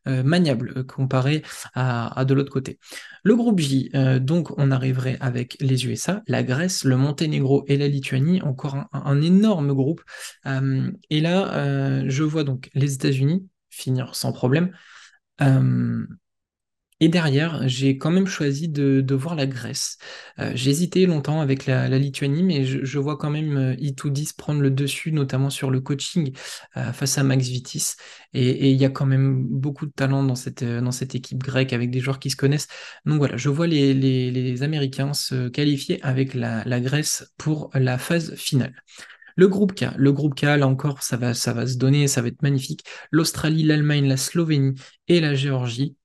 maniable 0.06 0.86
comparé 0.86 1.42
à, 1.74 2.26
de 2.26 2.34
l'autre 2.34 2.52
côté. 2.52 2.80
Le 3.24 3.36
groupe 3.36 3.60
J, 3.60 3.92
donc 4.22 4.58
on 4.58 4.72
arriverait 4.72 5.18
avec 5.20 5.58
les 5.60 5.86
USA, 5.88 6.22
la 6.28 6.44
Grèce, 6.44 6.84
le 6.84 6.98
Monténégro 6.98 7.66
et 7.68 7.78
la 7.78 7.88
Lituanie, 7.88 8.42
encore 8.42 8.78
un, 8.92 9.22
énorme 9.22 9.74
groupe. 9.74 10.02
Euh, 10.46 10.92
et 11.10 11.22
là, 11.22 11.54
euh, 11.54 12.04
je 12.08 12.24
vois 12.24 12.44
donc 12.44 12.70
les 12.74 12.94
États-Unis 12.94 13.48
finir 13.70 14.16
sans 14.16 14.32
problème. 14.32 14.72
Et 17.02 17.10
derrière, 17.10 17.68
j'ai 17.68 17.98
quand 17.98 18.10
même 18.10 18.26
choisi 18.26 18.70
de, 18.70 19.04
voir 19.14 19.36
la 19.36 19.46
Grèce. 19.48 19.98
Euh, 20.40 20.52
j'ai 20.56 20.72
hésité 20.72 21.06
longtemps 21.06 21.42
avec 21.42 21.66
la, 21.66 21.90
Lituanie, 21.90 22.42
mais 22.44 22.64
je, 22.64 23.00
vois 23.00 23.18
quand 23.18 23.30
même 23.30 23.58
euh, 23.58 23.76
Itoudis 23.80 24.30
prendre 24.38 24.62
le 24.62 24.72
dessus, 24.72 25.12
notamment 25.12 25.50
sur 25.50 25.72
le 25.72 25.82
coaching 25.82 26.34
euh, 26.78 26.94
face 26.94 27.18
à 27.18 27.24
Max 27.24 27.48
Vitis. 27.48 27.96
Et 28.34 28.72
il 28.72 28.78
y 28.78 28.86
a 28.86 28.90
quand 28.90 29.06
même 29.06 29.46
beaucoup 29.46 29.86
de 29.86 29.92
talent 29.92 30.24
dans 30.24 30.36
cette, 30.36 30.64
équipe 31.16 31.40
grecque 31.44 31.74
avec 31.74 31.92
des 31.92 32.00
joueurs 32.00 32.20
qui 32.20 32.30
se 32.30 32.38
connaissent. 32.38 32.68
Donc 33.06 33.18
voilà, 33.18 33.36
je 33.36 33.50
vois 33.50 33.68
les, 33.68 34.64
Américains 34.64 35.14
se 35.14 35.50
qualifier 35.50 36.02
avec 36.02 36.34
la, 36.34 36.64
Grèce 36.80 37.34
pour 37.38 37.72
la 37.74 37.98
phase 37.98 38.36
finale. 38.36 38.74
Le 39.36 39.50
groupe 39.50 39.74
K, 39.76 39.88
le 39.98 40.14
groupe 40.14 40.36
K, 40.36 40.44
là 40.44 40.68
encore, 40.68 41.04
ça 41.04 41.18
va 41.18 41.34
se 41.34 41.78
donner, 41.78 42.08
ça 42.08 42.22
va 42.22 42.30
être 42.30 42.42
magnifique. 42.42 42.86
L'Australie, 43.12 43.64
l'Allemagne, 43.64 44.08
la 44.08 44.18
Slovénie 44.18 44.76
et 45.10 45.20
la 45.20 45.36
Géorgie 45.36 45.98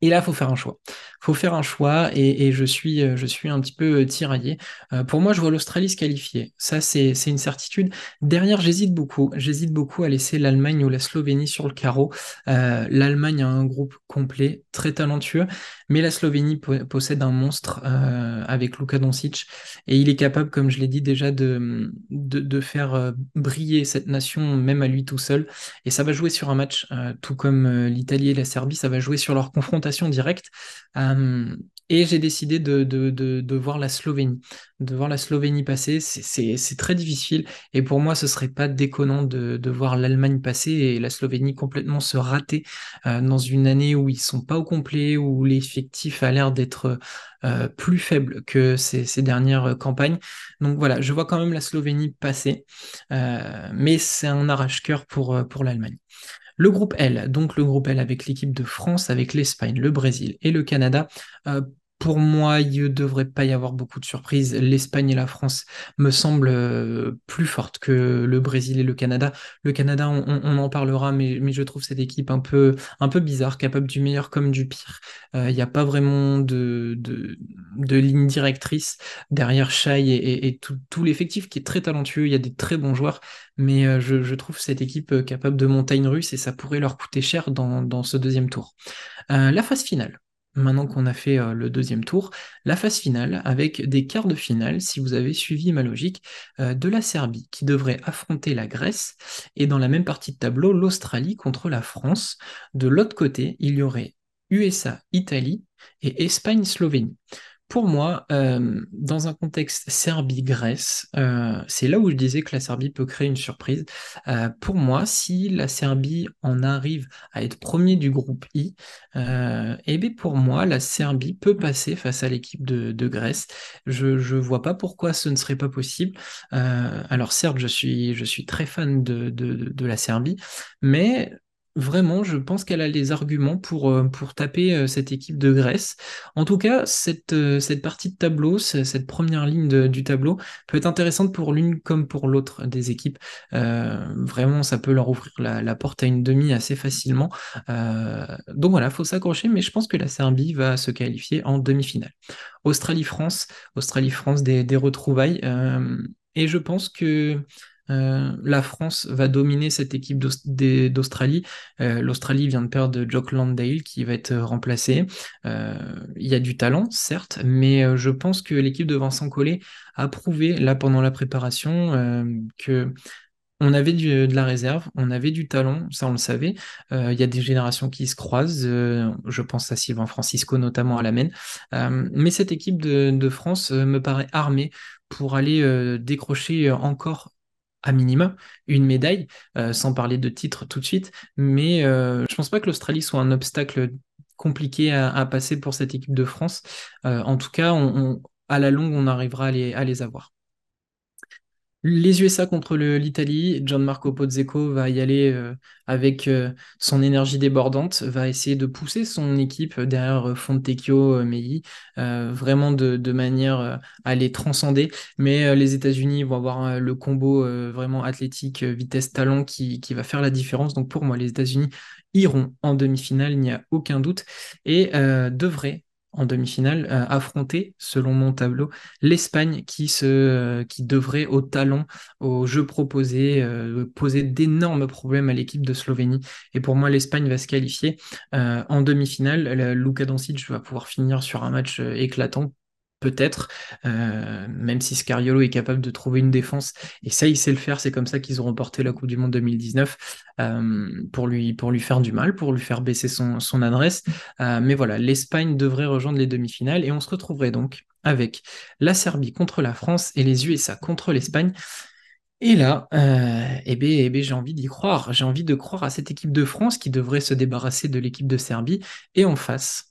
et 0.00 0.10
là, 0.10 0.22
faut 0.22 0.32
faire 0.32 0.50
un 0.50 0.54
choix. 0.54 0.78
Faut 1.20 1.34
faire 1.34 1.54
un 1.54 1.62
choix 1.62 2.10
et, 2.14 2.52
je, 2.52 2.64
suis, 2.64 3.02
euh, 3.02 3.16
je 3.16 3.26
suis 3.26 3.48
un 3.48 3.60
petit 3.60 3.72
peu 3.72 4.00
euh, 4.00 4.06
tiraillé. 4.06 4.58
Euh, 4.92 5.02
pour 5.02 5.20
moi, 5.20 5.32
je 5.32 5.40
vois 5.40 5.50
l'Australie 5.50 5.88
se 5.88 5.96
qualifier. 5.96 6.52
Ça, 6.56 6.80
c'est 6.80 7.12
une 7.26 7.38
certitude. 7.38 7.92
Derrière, 8.22 8.60
j'hésite 8.60 8.94
beaucoup. 8.94 9.32
J'hésite 9.34 9.72
beaucoup 9.72 10.04
à 10.04 10.08
laisser 10.08 10.38
l'Allemagne 10.38 10.84
ou 10.84 10.88
la 10.88 11.00
Slovénie 11.00 11.48
sur 11.48 11.66
le 11.66 11.74
carreau. 11.74 12.12
L'Allemagne 12.46 13.42
a 13.42 13.48
un 13.48 13.64
groupe 13.64 13.94
complet, 14.06 14.62
très 14.72 14.92
talentueux, 14.92 15.46
mais 15.88 16.00
la 16.00 16.10
Slovénie 16.10 16.56
possède 16.56 17.22
un 17.22 17.30
monstre 17.30 17.80
avec 17.84 18.78
Luka 18.78 18.98
Doncic 18.98 19.46
et 19.86 19.96
il 19.96 20.08
est 20.08 20.16
capable, 20.16 20.50
comme 20.50 20.70
je 20.70 20.78
l'ai 20.78 20.88
dit 20.88 21.02
déjà, 21.02 21.30
de, 21.30 21.90
faire 22.60 23.12
briller 23.34 23.84
cette 23.84 24.06
nation 24.06 24.56
même 24.56 24.82
à 24.82 24.88
lui 24.88 25.04
tout 25.04 25.18
seul. 25.18 25.46
Et 25.84 25.90
ça 25.90 26.02
va 26.02 26.12
jouer 26.12 26.30
sur 26.30 26.50
un 26.50 26.54
match, 26.54 26.86
tout 27.20 27.34
comme 27.34 27.86
l'Italie 27.86 28.30
et 28.30 28.34
la 28.34 28.44
Serbie, 28.44 28.76
ça 28.76 28.88
va 28.88 29.00
jouer 29.00 29.16
sur 29.16 29.34
leur 29.34 29.52
confrontation 29.52 29.87
directe. 30.08 30.46
Euh, 30.96 31.56
et 31.90 32.04
j'ai 32.04 32.18
décidé 32.18 32.58
de, 32.58 32.84
de, 32.84 33.56
voir 33.56 33.78
la 33.78 33.88
Slovénie. 33.88 34.40
De 34.78 34.94
voir 34.94 35.08
la 35.08 35.16
Slovénie 35.16 35.64
passer, 35.64 36.00
c'est 36.00 36.76
très 36.76 36.94
difficile. 36.94 37.46
Et 37.72 37.80
pour 37.80 37.98
moi, 38.00 38.14
ce 38.14 38.26
serait 38.26 38.48
pas 38.48 38.68
déconnant 38.68 39.22
de, 39.22 39.70
voir 39.70 39.96
l'Allemagne 39.96 40.40
passer 40.42 40.72
et 40.72 41.00
la 41.00 41.08
Slovénie 41.08 41.54
complètement 41.54 42.00
se 42.00 42.18
rater 42.18 42.64
euh, 43.06 43.22
dans 43.22 43.38
une 43.38 43.66
année 43.66 43.94
où 43.94 44.10
ils 44.10 44.20
sont 44.20 44.42
pas 44.42 44.58
au 44.58 44.64
complet, 44.64 45.16
où 45.16 45.44
l'effectif 45.44 46.22
a 46.22 46.30
l'air 46.30 46.52
d'être 46.52 46.98
euh, 47.44 47.68
plus 47.68 47.98
faible 47.98 48.44
que 48.44 48.76
ces, 48.76 49.06
ces, 49.06 49.22
dernières 49.22 49.78
campagnes. 49.78 50.18
Donc 50.60 50.78
voilà, 50.78 51.00
je 51.00 51.12
vois 51.14 51.24
quand 51.24 51.38
même 51.38 51.54
la 51.54 51.62
Slovénie 51.62 52.10
passer. 52.20 52.66
mais 53.10 53.96
c'est 53.96 54.26
un 54.26 54.48
arrache-cœur 54.50 55.06
pour, 55.06 55.48
pour 55.48 55.64
l'Allemagne. 55.64 55.96
Le 56.58 56.70
groupe 56.70 56.94
L, 56.98 57.30
donc 57.30 57.56
le 57.56 57.64
groupe 57.64 57.88
L 57.88 57.98
avec 57.98 58.26
l'équipe 58.26 58.52
de 58.52 58.64
France, 58.64 59.10
avec 59.10 59.32
l'Espagne, 59.32 59.78
le 59.80 59.90
Brésil 59.90 60.36
et 60.42 60.50
le 60.50 60.62
Canada, 60.62 61.08
euh, 61.46 61.62
pour 61.98 62.18
moi, 62.18 62.60
il 62.60 62.82
ne 62.82 62.88
devrait 62.88 63.24
pas 63.24 63.44
y 63.44 63.52
avoir 63.52 63.72
beaucoup 63.72 63.98
de 63.98 64.04
surprises. 64.04 64.54
L'Espagne 64.54 65.10
et 65.10 65.14
la 65.14 65.26
France 65.26 65.64
me 65.98 66.10
semblent 66.10 66.48
euh, 66.48 67.18
plus 67.26 67.46
fortes 67.46 67.78
que 67.78 68.24
le 68.24 68.40
Brésil 68.40 68.78
et 68.78 68.84
le 68.84 68.94
Canada. 68.94 69.32
Le 69.64 69.72
Canada, 69.72 70.08
on, 70.08 70.58
en 70.58 70.68
parlera, 70.68 71.10
mais, 71.12 71.40
je 71.52 71.62
trouve 71.62 71.82
cette 71.82 71.98
équipe 71.98 72.30
un 72.30 72.38
peu, 72.38 72.76
bizarre, 73.20 73.58
capable 73.58 73.88
du 73.88 74.00
meilleur 74.00 74.30
comme 74.30 74.52
du 74.52 74.68
pire. 74.68 75.00
Euh, 75.34 75.50
il 75.50 75.56
n'y 75.56 75.62
a 75.62 75.66
pas 75.66 75.84
vraiment 75.84 76.38
de, 76.38 76.96
ligne 77.76 78.26
directrice 78.28 78.98
derrière 79.30 79.70
Shai 79.70 80.46
et, 80.46 80.58
tout, 80.58 81.04
l'effectif 81.04 81.48
qui 81.48 81.58
est 81.58 81.66
très 81.66 81.80
talentueux. 81.80 82.26
Il 82.26 82.32
y 82.32 82.36
a 82.36 82.38
des 82.38 82.54
très 82.54 82.76
bons 82.76 82.94
joueurs, 82.94 83.20
mais 83.56 83.86
euh, 83.86 84.00
je, 84.00 84.34
trouve 84.34 84.58
cette 84.60 84.80
équipe 84.80 85.24
capable 85.24 85.56
de 85.56 85.66
montagne 85.66 86.06
russe 86.06 86.32
et 86.32 86.36
ça 86.36 86.52
pourrait 86.52 86.78
leur 86.78 86.96
coûter 86.96 87.22
cher 87.22 87.50
dans 87.50 88.02
ce 88.04 88.16
deuxième 88.16 88.50
tour. 88.50 88.76
la 89.28 89.62
phase 89.62 89.82
finale 89.82 90.20
maintenant 90.54 90.86
qu'on 90.86 91.06
a 91.06 91.14
fait 91.14 91.38
euh, 91.38 91.52
le 91.52 91.70
deuxième 91.70 92.04
tour, 92.04 92.30
la 92.64 92.76
phase 92.76 92.98
finale 92.98 93.42
avec 93.44 93.88
des 93.88 94.06
quarts 94.06 94.26
de 94.26 94.34
finale, 94.34 94.80
si 94.80 95.00
vous 95.00 95.14
avez 95.14 95.32
suivi 95.32 95.72
ma 95.72 95.82
logique, 95.82 96.22
euh, 96.60 96.74
de 96.74 96.88
la 96.88 97.02
Serbie 97.02 97.48
qui 97.50 97.64
devrait 97.64 98.00
affronter 98.04 98.54
la 98.54 98.66
Grèce 98.66 99.16
et 99.56 99.66
dans 99.66 99.78
la 99.78 99.88
même 99.88 100.04
partie 100.04 100.32
de 100.32 100.38
tableau, 100.38 100.72
l'Australie 100.72 101.36
contre 101.36 101.68
la 101.68 101.82
France. 101.82 102.38
De 102.74 102.88
l'autre 102.88 103.16
côté, 103.16 103.56
il 103.58 103.74
y 103.74 103.82
aurait 103.82 104.14
USA, 104.50 105.00
Italie 105.12 105.64
et 106.02 106.24
Espagne-Slovénie. 106.24 107.16
Pour 107.68 107.86
moi, 107.86 108.24
euh, 108.32 108.80
dans 108.92 109.28
un 109.28 109.34
contexte 109.34 109.90
Serbie-Grèce, 109.90 111.08
euh, 111.16 111.62
c'est 111.68 111.86
là 111.86 111.98
où 111.98 112.08
je 112.08 112.14
disais 112.16 112.40
que 112.40 112.56
la 112.56 112.60
Serbie 112.60 112.88
peut 112.88 113.04
créer 113.04 113.28
une 113.28 113.36
surprise. 113.36 113.84
Euh, 114.26 114.48
pour 114.60 114.74
moi, 114.74 115.04
si 115.04 115.50
la 115.50 115.68
Serbie 115.68 116.28
en 116.42 116.62
arrive 116.62 117.08
à 117.32 117.42
être 117.42 117.60
premier 117.60 117.96
du 117.96 118.10
groupe 118.10 118.46
I, 118.54 118.74
eh 119.14 119.98
bien 119.98 120.14
pour 120.16 120.36
moi, 120.36 120.64
la 120.64 120.80
Serbie 120.80 121.34
peut 121.34 121.56
passer 121.56 121.94
face 121.94 122.22
à 122.22 122.28
l'équipe 122.30 122.64
de, 122.64 123.08
Grèce. 123.08 123.46
Je 123.86 124.06
ne 124.06 124.40
vois 124.40 124.62
pas 124.62 124.74
pourquoi 124.74 125.12
ce 125.12 125.28
ne 125.28 125.36
serait 125.36 125.56
pas 125.56 125.68
possible. 125.68 126.18
alors 126.50 127.32
certes, 127.32 127.58
je 127.58 127.66
suis, 127.66 128.14
je 128.14 128.24
suis 128.24 128.46
très 128.46 128.66
fan 128.66 129.02
de, 129.02 129.30
de 129.30 129.86
la 129.86 129.96
Serbie, 129.96 130.36
mais 130.80 131.32
Vraiment, 131.78 132.24
je 132.24 132.36
pense 132.36 132.64
qu'elle 132.64 132.80
a 132.80 132.88
les 132.88 133.12
arguments 133.12 133.56
pour, 133.56 133.88
euh, 133.88 134.02
pour 134.02 134.34
taper 134.34 134.74
euh, 134.74 134.88
cette 134.88 135.12
équipe 135.12 135.38
de 135.38 135.52
Grèce. 135.52 135.96
En 136.34 136.44
tout 136.44 136.58
cas, 136.58 136.84
cette, 136.86 137.32
euh, 137.32 137.60
cette 137.60 137.82
partie 137.82 138.10
de 138.10 138.16
tableau, 138.16 138.58
cette 138.58 139.06
première 139.06 139.46
ligne 139.46 139.86
du 139.86 140.02
tableau 140.02 140.38
peut 140.66 140.76
être 140.78 140.86
intéressante 140.86 141.32
pour 141.32 141.52
l'une 141.52 141.80
comme 141.80 142.08
pour 142.08 142.26
l'autre 142.26 142.66
des 142.66 142.90
équipes. 142.90 143.18
vraiment, 143.52 144.64
ça 144.64 144.78
peut 144.78 144.92
leur 144.92 145.08
ouvrir 145.08 145.32
la, 145.38 145.74
porte 145.76 146.02
à 146.02 146.06
une 146.06 146.24
demi 146.24 146.52
assez 146.52 146.74
facilement. 146.74 147.30
donc 147.68 148.70
voilà, 148.72 148.86
il 148.86 148.92
faut 148.92 149.04
s'accrocher, 149.04 149.48
mais 149.48 149.60
je 149.60 149.70
pense 149.70 149.86
que 149.86 149.96
la 149.96 150.08
Serbie 150.08 150.54
va 150.54 150.76
se 150.76 150.90
qualifier 150.90 151.44
en 151.44 151.58
demi-finale. 151.58 152.12
Australie-France, 152.64 153.46
Australie-France 153.76 154.42
des, 154.42 154.64
des 154.64 154.76
retrouvailles. 154.76 155.40
et 156.34 156.48
je 156.48 156.58
pense 156.58 156.88
que 156.88 157.40
euh, 157.90 158.36
la 158.42 158.62
France 158.62 159.06
va 159.06 159.28
dominer 159.28 159.70
cette 159.70 159.94
équipe 159.94 160.18
d'Australie. 160.18 161.44
Euh, 161.80 162.00
L'Australie 162.00 162.48
vient 162.48 162.62
de 162.62 162.68
perdre 162.68 163.04
Jock 163.08 163.32
Landale 163.32 163.82
qui 163.82 164.04
va 164.04 164.12
être 164.14 164.34
remplacé. 164.34 165.06
Euh, 165.46 165.74
il 166.16 166.28
y 166.28 166.34
a 166.34 166.40
du 166.40 166.56
talent, 166.56 166.90
certes, 166.90 167.38
mais 167.44 167.96
je 167.96 168.10
pense 168.10 168.42
que 168.42 168.54
l'équipe 168.54 168.86
de 168.86 168.96
Vincent 168.96 169.28
Collet 169.28 169.60
a 169.94 170.08
prouvé 170.08 170.56
là 170.56 170.74
pendant 170.74 171.00
la 171.00 171.10
préparation 171.10 172.48
que 172.58 172.92
on 173.60 173.74
avait 173.74 173.92
de 173.92 174.32
la 174.32 174.44
réserve, 174.44 174.88
on 174.94 175.10
avait 175.10 175.32
du 175.32 175.48
talent, 175.48 175.88
ça 175.90 176.06
on 176.06 176.12
le 176.12 176.16
savait. 176.18 176.54
Il 176.92 177.12
y 177.14 177.22
a 177.22 177.26
des 177.26 177.40
générations 177.40 177.90
qui 177.90 178.06
se 178.06 178.14
croisent, 178.14 178.68
je 178.68 179.42
pense 179.42 179.72
à 179.72 179.76
Sylvain 179.76 180.06
Francisco 180.06 180.58
notamment 180.58 180.98
à 180.98 181.02
la 181.02 181.12
main. 181.12 181.28
mais 181.72 182.30
cette 182.30 182.52
équipe 182.52 182.80
de 182.80 183.28
France 183.28 183.72
me 183.72 184.00
paraît 184.00 184.28
armée 184.32 184.70
pour 185.08 185.34
aller 185.36 185.98
décrocher 185.98 186.70
encore 186.70 187.32
à 187.88 187.92
minima 187.92 188.36
une 188.66 188.84
médaille, 188.84 189.26
euh, 189.56 189.72
sans 189.72 189.94
parler 189.94 190.18
de 190.18 190.28
titre 190.28 190.64
tout 190.66 190.80
de 190.80 190.84
suite. 190.84 191.10
Mais 191.36 191.84
euh, 191.84 192.26
je 192.28 192.34
pense 192.34 192.50
pas 192.50 192.60
que 192.60 192.66
l'Australie 192.66 193.02
soit 193.02 193.20
un 193.20 193.32
obstacle 193.32 193.92
compliqué 194.36 194.92
à, 194.92 195.26
passer 195.26 195.58
pour 195.58 195.74
cette 195.74 195.94
équipe 195.94 196.14
de 196.14 196.24
France. 196.24 196.62
Euh, 197.04 197.22
en 197.22 197.36
tout 197.36 197.50
cas, 197.50 197.74
à 198.48 198.58
la 198.60 198.70
longue, 198.70 198.92
on 198.94 199.08
arrivera 199.08 199.46
à 199.46 199.84
les 199.84 200.02
avoir. 200.02 200.32
Les 201.84 202.22
USA 202.22 202.46
contre 202.46 202.76
l'Italie, 202.76 203.62
Gianmarco 203.64 204.12
Pozzeco 204.12 204.72
va 204.72 204.90
y 204.90 205.00
aller 205.00 205.30
euh, 205.30 205.54
avec 205.86 206.26
euh, 206.26 206.52
son 206.80 207.02
énergie 207.02 207.38
débordante, 207.38 208.02
va 208.02 208.28
essayer 208.28 208.56
de 208.56 208.66
pousser 208.66 209.04
son 209.04 209.36
équipe 209.36 209.80
derrière 209.80 210.30
euh, 210.30 210.34
Fontecchio, 210.34 211.22
Meilly, 211.24 211.62
vraiment 211.96 212.72
de, 212.72 213.12
manière 213.12 213.80
à 214.04 214.14
les 214.16 214.32
transcender. 214.32 214.90
Mais 215.18 215.54
les 215.54 215.74
États-Unis 215.74 216.24
vont 216.24 216.36
avoir 216.36 216.80
le 216.80 216.94
combo 216.94 217.42
vraiment 217.72 218.02
athlétique, 218.04 218.62
vitesse, 218.64 219.12
talent 219.12 219.44
qui, 219.44 219.80
qui, 219.80 219.94
va 219.94 220.02
faire 220.02 220.20
la 220.20 220.30
différence. 220.30 220.74
Donc 220.74 220.88
pour 220.90 221.04
moi, 221.04 221.16
les 221.16 221.28
États-Unis 221.30 221.68
iront 222.14 222.54
en 222.62 222.74
demi-finale, 222.74 223.32
il 223.32 223.40
n'y 223.40 223.52
a 223.52 223.62
aucun 223.70 224.00
doute, 224.00 224.24
et 224.64 224.90
devraient 225.30 225.84
en 226.18 226.26
demi-finale, 226.26 226.86
affronter, 227.08 227.74
selon 227.78 228.12
mon 228.12 228.32
tableau, 228.32 228.70
l'Espagne 229.00 229.62
qui, 229.64 229.88
se, 229.88 230.62
qui 230.64 230.82
devrait 230.82 231.26
au 231.26 231.40
talon, 231.40 231.86
au 232.20 232.46
jeu 232.46 232.66
proposé, 232.66 233.46
poser 233.94 234.22
d'énormes 234.22 234.86
problèmes 234.86 235.30
à 235.30 235.32
l'équipe 235.32 235.64
de 235.64 235.72
Slovénie. 235.72 236.20
Et 236.54 236.60
pour 236.60 236.76
moi, 236.76 236.90
l'Espagne 236.90 237.28
va 237.28 237.38
se 237.38 237.46
qualifier 237.46 237.96
en 238.32 238.82
demi-finale. 238.82 239.72
Luka 239.72 240.04
Doncic 240.04 240.48
va 240.50 240.60
pouvoir 240.60 240.88
finir 240.88 241.22
sur 241.22 241.44
un 241.44 241.50
match 241.50 241.80
éclatant 241.80 242.52
peut-être, 243.00 243.48
euh, 243.84 244.46
même 244.48 244.80
si 244.80 244.94
Scariolo 244.94 245.40
est 245.40 245.50
capable 245.50 245.80
de 245.80 245.90
trouver 245.90 246.20
une 246.20 246.30
défense, 246.30 246.72
et 247.02 247.10
ça 247.10 247.26
il 247.26 247.36
sait 247.36 247.50
le 247.50 247.56
faire, 247.56 247.80
c'est 247.80 247.92
comme 247.92 248.06
ça 248.06 248.20
qu'ils 248.20 248.40
ont 248.40 248.44
remporté 248.44 248.82
la 248.82 248.92
Coupe 248.92 249.08
du 249.08 249.16
Monde 249.16 249.32
2019, 249.32 249.96
euh, 250.40 250.88
pour, 251.12 251.26
lui, 251.26 251.80
faire 251.80 252.00
du 252.00 252.12
mal, 252.12 252.34
pour 252.34 252.52
lui 252.52 252.60
faire 252.60 252.80
baisser 252.80 253.08
son, 253.08 253.40
son 253.40 253.62
adresse. 253.62 254.02
Euh, 254.40 254.60
mais 254.60 254.74
voilà, 254.74 254.98
l'Espagne 254.98 255.56
devrait 255.56 255.86
rejoindre 255.86 256.18
les 256.18 256.26
demi-finales, 256.26 256.84
et 256.84 256.92
on 256.92 257.00
se 257.00 257.10
retrouverait 257.10 257.50
donc 257.50 257.84
avec 258.04 258.42
la 258.80 258.94
Serbie 258.94 259.32
contre 259.32 259.62
la 259.62 259.74
France 259.74 260.12
et 260.14 260.22
les 260.24 260.48
USA 260.48 260.76
contre 260.76 261.12
l'Espagne. 261.12 261.52
Et 262.40 262.54
là, 262.54 262.86
eh 262.92 263.74
ben, 263.74 263.90
eh 263.90 264.10
ben, 264.10 264.22
j'ai 264.22 264.34
envie 264.34 264.54
d'y 264.54 264.66
croire. 264.66 265.12
J'ai 265.12 265.24
envie 265.24 265.42
de 265.42 265.54
croire 265.56 265.82
à 265.82 265.90
cette 265.90 266.12
équipe 266.12 266.30
de 266.30 266.44
France 266.44 266.78
qui 266.78 266.88
devrait 266.88 267.20
se 267.20 267.34
débarrasser 267.34 267.88
de 267.88 267.98
l'équipe 267.98 268.28
de 268.28 268.36
Serbie. 268.36 268.78
Et 269.16 269.24
en 269.24 269.34
face, 269.34 269.87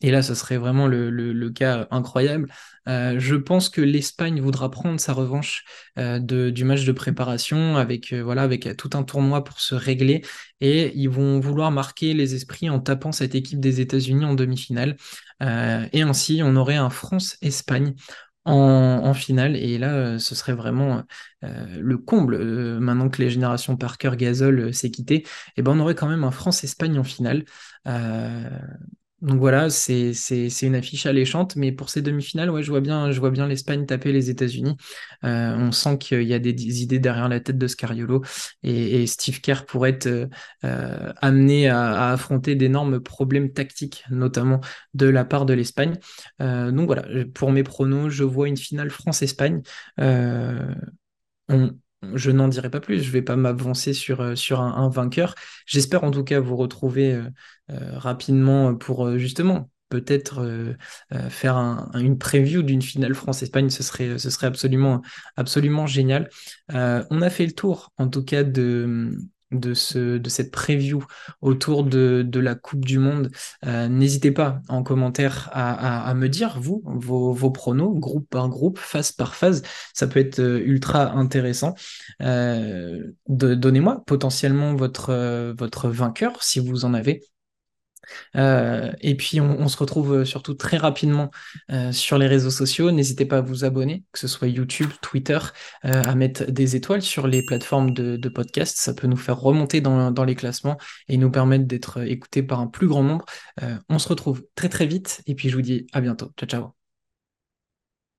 et 0.00 0.10
là, 0.12 0.22
ce 0.22 0.34
serait 0.34 0.58
vraiment 0.58 0.86
le, 0.86 1.50
cas 1.50 1.88
incroyable. 1.90 2.48
Euh, 2.88 3.18
je 3.18 3.34
pense 3.34 3.68
que 3.68 3.80
l'Espagne 3.80 4.40
voudra 4.40 4.70
prendre 4.70 5.00
sa 5.00 5.12
revanche 5.12 5.64
euh, 5.98 6.20
du 6.20 6.64
match 6.64 6.84
de 6.84 6.92
préparation 6.92 7.76
avec, 7.76 8.12
euh, 8.12 8.22
voilà, 8.22 8.42
avec 8.42 8.76
tout 8.76 8.90
un 8.94 9.02
tournoi 9.02 9.42
pour 9.44 9.60
se 9.60 9.74
régler 9.74 10.22
et 10.60 10.92
ils 10.94 11.08
vont 11.08 11.40
vouloir 11.40 11.70
marquer 11.70 12.14
les 12.14 12.34
esprits 12.34 12.70
en 12.70 12.80
tapant 12.80 13.12
cette 13.12 13.34
équipe 13.34 13.60
des 13.60 13.80
États-Unis 13.80 14.24
en 14.24 14.34
demi-finale. 14.34 14.96
et 15.40 16.02
ainsi, 16.02 16.40
on 16.44 16.56
aurait 16.56 16.76
un 16.76 16.90
France-Espagne 16.90 17.94
en, 18.44 19.14
finale. 19.14 19.56
Et 19.56 19.78
là, 19.78 20.18
ce 20.18 20.34
serait 20.34 20.54
vraiment 20.54 21.02
le 21.42 21.98
comble. 21.98 22.38
maintenant 22.80 23.08
que 23.10 23.22
les 23.22 23.30
générations 23.30 23.76
Parker, 23.76 24.12
Gasol 24.16 24.72
s'est 24.74 24.90
quitté, 24.90 25.16
et 25.16 25.24
eh 25.58 25.62
ben 25.62 25.72
on 25.72 25.80
aurait 25.80 25.94
quand 25.94 26.08
même 26.08 26.24
un 26.24 26.30
France-Espagne 26.30 26.98
en 26.98 27.04
finale. 27.04 27.44
Donc 29.20 29.40
voilà, 29.40 29.68
c'est 29.68 30.12
une 30.62 30.76
affiche 30.76 31.04
alléchante, 31.06 31.56
mais 31.56 31.72
pour 31.72 31.90
ces 31.90 32.02
demi-finales, 32.02 32.50
ouais, 32.50 32.62
je 32.62 32.70
vois 32.70 32.80
bien, 32.80 33.10
bien 33.10 33.48
l'Espagne 33.48 33.84
taper 33.84 34.12
les 34.12 34.30
États-Unis. 34.30 34.76
Euh, 35.24 35.56
on 35.56 35.72
sent 35.72 35.98
qu'il 35.98 36.22
y 36.22 36.34
a 36.34 36.38
des, 36.38 36.82
idées 36.82 37.00
derrière 37.00 37.28
la 37.28 37.40
tête 37.40 37.58
de 37.58 37.66
Scariolo 37.66 38.22
et, 38.62 39.06
Steve 39.08 39.40
Kerr 39.40 39.64
pourrait 39.66 39.90
être 39.90 40.28
euh, 40.64 41.12
amené 41.20 41.68
à, 41.68 42.10
affronter 42.12 42.54
d'énormes 42.54 43.00
problèmes 43.00 43.52
tactiques, 43.52 44.04
notamment 44.10 44.60
de 44.94 45.06
la 45.06 45.24
part 45.24 45.46
de 45.46 45.54
l'Espagne. 45.54 45.98
Euh, 46.40 46.70
donc 46.70 46.86
voilà, 46.86 47.04
pour 47.34 47.50
mes 47.50 47.64
pronos, 47.64 48.10
je 48.10 48.24
vois 48.24 48.46
une 48.46 48.56
finale 48.56 48.90
France-Espagne. 48.90 49.62
Je 52.14 52.30
n'en 52.30 52.48
dirai 52.48 52.70
pas 52.70 52.80
plus, 52.80 53.00
je 53.02 53.08
ne 53.08 53.12
vais 53.12 53.22
pas 53.22 53.36
m'avancer 53.36 53.92
sur, 53.92 54.20
euh, 54.20 54.34
un, 54.50 54.88
vainqueur. 54.88 55.34
J'espère 55.66 56.04
en 56.04 56.10
tout 56.10 56.24
cas 56.24 56.40
vous 56.40 56.56
retrouver 56.56 57.14
euh, 57.14 57.24
euh, 57.70 57.98
rapidement 57.98 58.74
pour 58.74 59.18
justement 59.18 59.70
peut-être 59.90 60.46
faire 61.30 61.56
une 61.94 62.18
preview 62.18 62.62
d'une 62.62 62.82
finale 62.82 63.14
France-Espagne, 63.14 63.70
ce 63.70 63.82
serait, 63.82 64.18
ce 64.18 64.28
serait 64.28 64.46
absolument, 64.46 65.00
absolument 65.36 65.86
génial. 65.86 66.28
on 66.68 67.22
a 67.22 67.30
fait 67.30 67.46
le 67.46 67.52
tour 67.52 67.90
en 67.96 68.06
tout 68.06 68.22
cas 68.22 68.44
de, 68.44 69.16
de, 69.50 69.74
ce, 69.74 70.18
de 70.18 70.28
cette 70.28 70.50
preview 70.50 71.04
autour 71.40 71.84
de, 71.84 72.22
de 72.26 72.40
la 72.40 72.54
Coupe 72.54 72.84
du 72.84 72.98
Monde. 72.98 73.30
Euh, 73.66 73.88
n'hésitez 73.88 74.30
pas 74.30 74.60
en 74.68 74.82
commentaire 74.82 75.48
à, 75.52 76.08
à, 76.08 76.14
me 76.14 76.28
dire, 76.28 76.58
vous, 76.60 76.82
vos, 76.84 77.32
vos, 77.32 77.50
pronos, 77.50 77.98
groupe 77.98 78.28
par 78.28 78.48
groupe, 78.48 78.78
phase 78.78 79.12
par 79.12 79.34
phase. 79.34 79.62
Ça 79.94 80.06
peut 80.06 80.20
être 80.20 80.40
euh, 80.40 80.60
ultra 80.64 81.12
intéressant. 81.12 81.74
Euh, 82.22 83.12
Donnez-moi 83.28 84.02
potentiellement 84.06 84.74
votre, 84.74 85.54
votre 85.58 85.88
vainqueur, 85.88 86.42
si 86.42 86.60
vous 86.60 86.84
en 86.84 86.94
avez. 86.94 87.22
Euh, 88.36 88.92
et 89.00 89.16
puis 89.16 89.40
on, 89.40 89.68
se 89.68 89.76
retrouve 89.76 90.14
euh, 90.14 90.24
surtout 90.24 90.54
très 90.54 90.76
rapidement 90.76 91.30
euh, 91.70 91.92
sur 91.92 92.18
les 92.18 92.26
réseaux 92.26 92.50
sociaux. 92.50 92.90
N'hésitez 92.90 93.26
pas 93.26 93.38
à 93.38 93.40
vous 93.40 93.64
abonner, 93.64 94.04
que 94.12 94.18
ce 94.18 94.28
soit 94.28 94.48
YouTube, 94.48 94.90
Twitter, 95.02 95.38
à 95.82 96.14
mettre 96.14 96.50
des 96.50 96.76
étoiles 96.76 97.02
sur 97.02 97.26
les 97.26 97.44
plateformes 97.44 97.92
de, 97.92 98.28
podcast. 98.28 98.76
Ça 98.78 98.94
peut 98.94 99.06
nous 99.06 99.16
faire 99.16 99.40
remonter 99.40 99.80
dans, 99.80 100.10
dans, 100.10 100.24
les 100.24 100.34
classements 100.34 100.76
et 101.08 101.16
nous 101.16 101.30
permettre 101.30 101.64
d'être 101.64 102.02
écoutés 102.06 102.42
par 102.42 102.60
un 102.60 102.66
plus 102.66 102.86
grand 102.86 103.02
nombre. 103.02 103.24
on 103.88 103.98
se 103.98 104.08
retrouve 104.08 104.44
très 104.54 104.68
très 104.68 104.86
vite 104.86 105.22
et 105.26 105.34
puis 105.34 105.48
je 105.48 105.56
vous 105.56 105.62
dis 105.62 105.86
à 105.92 106.00
bientôt. 106.00 106.30
Ciao 106.36 106.48
ciao. 106.48 106.77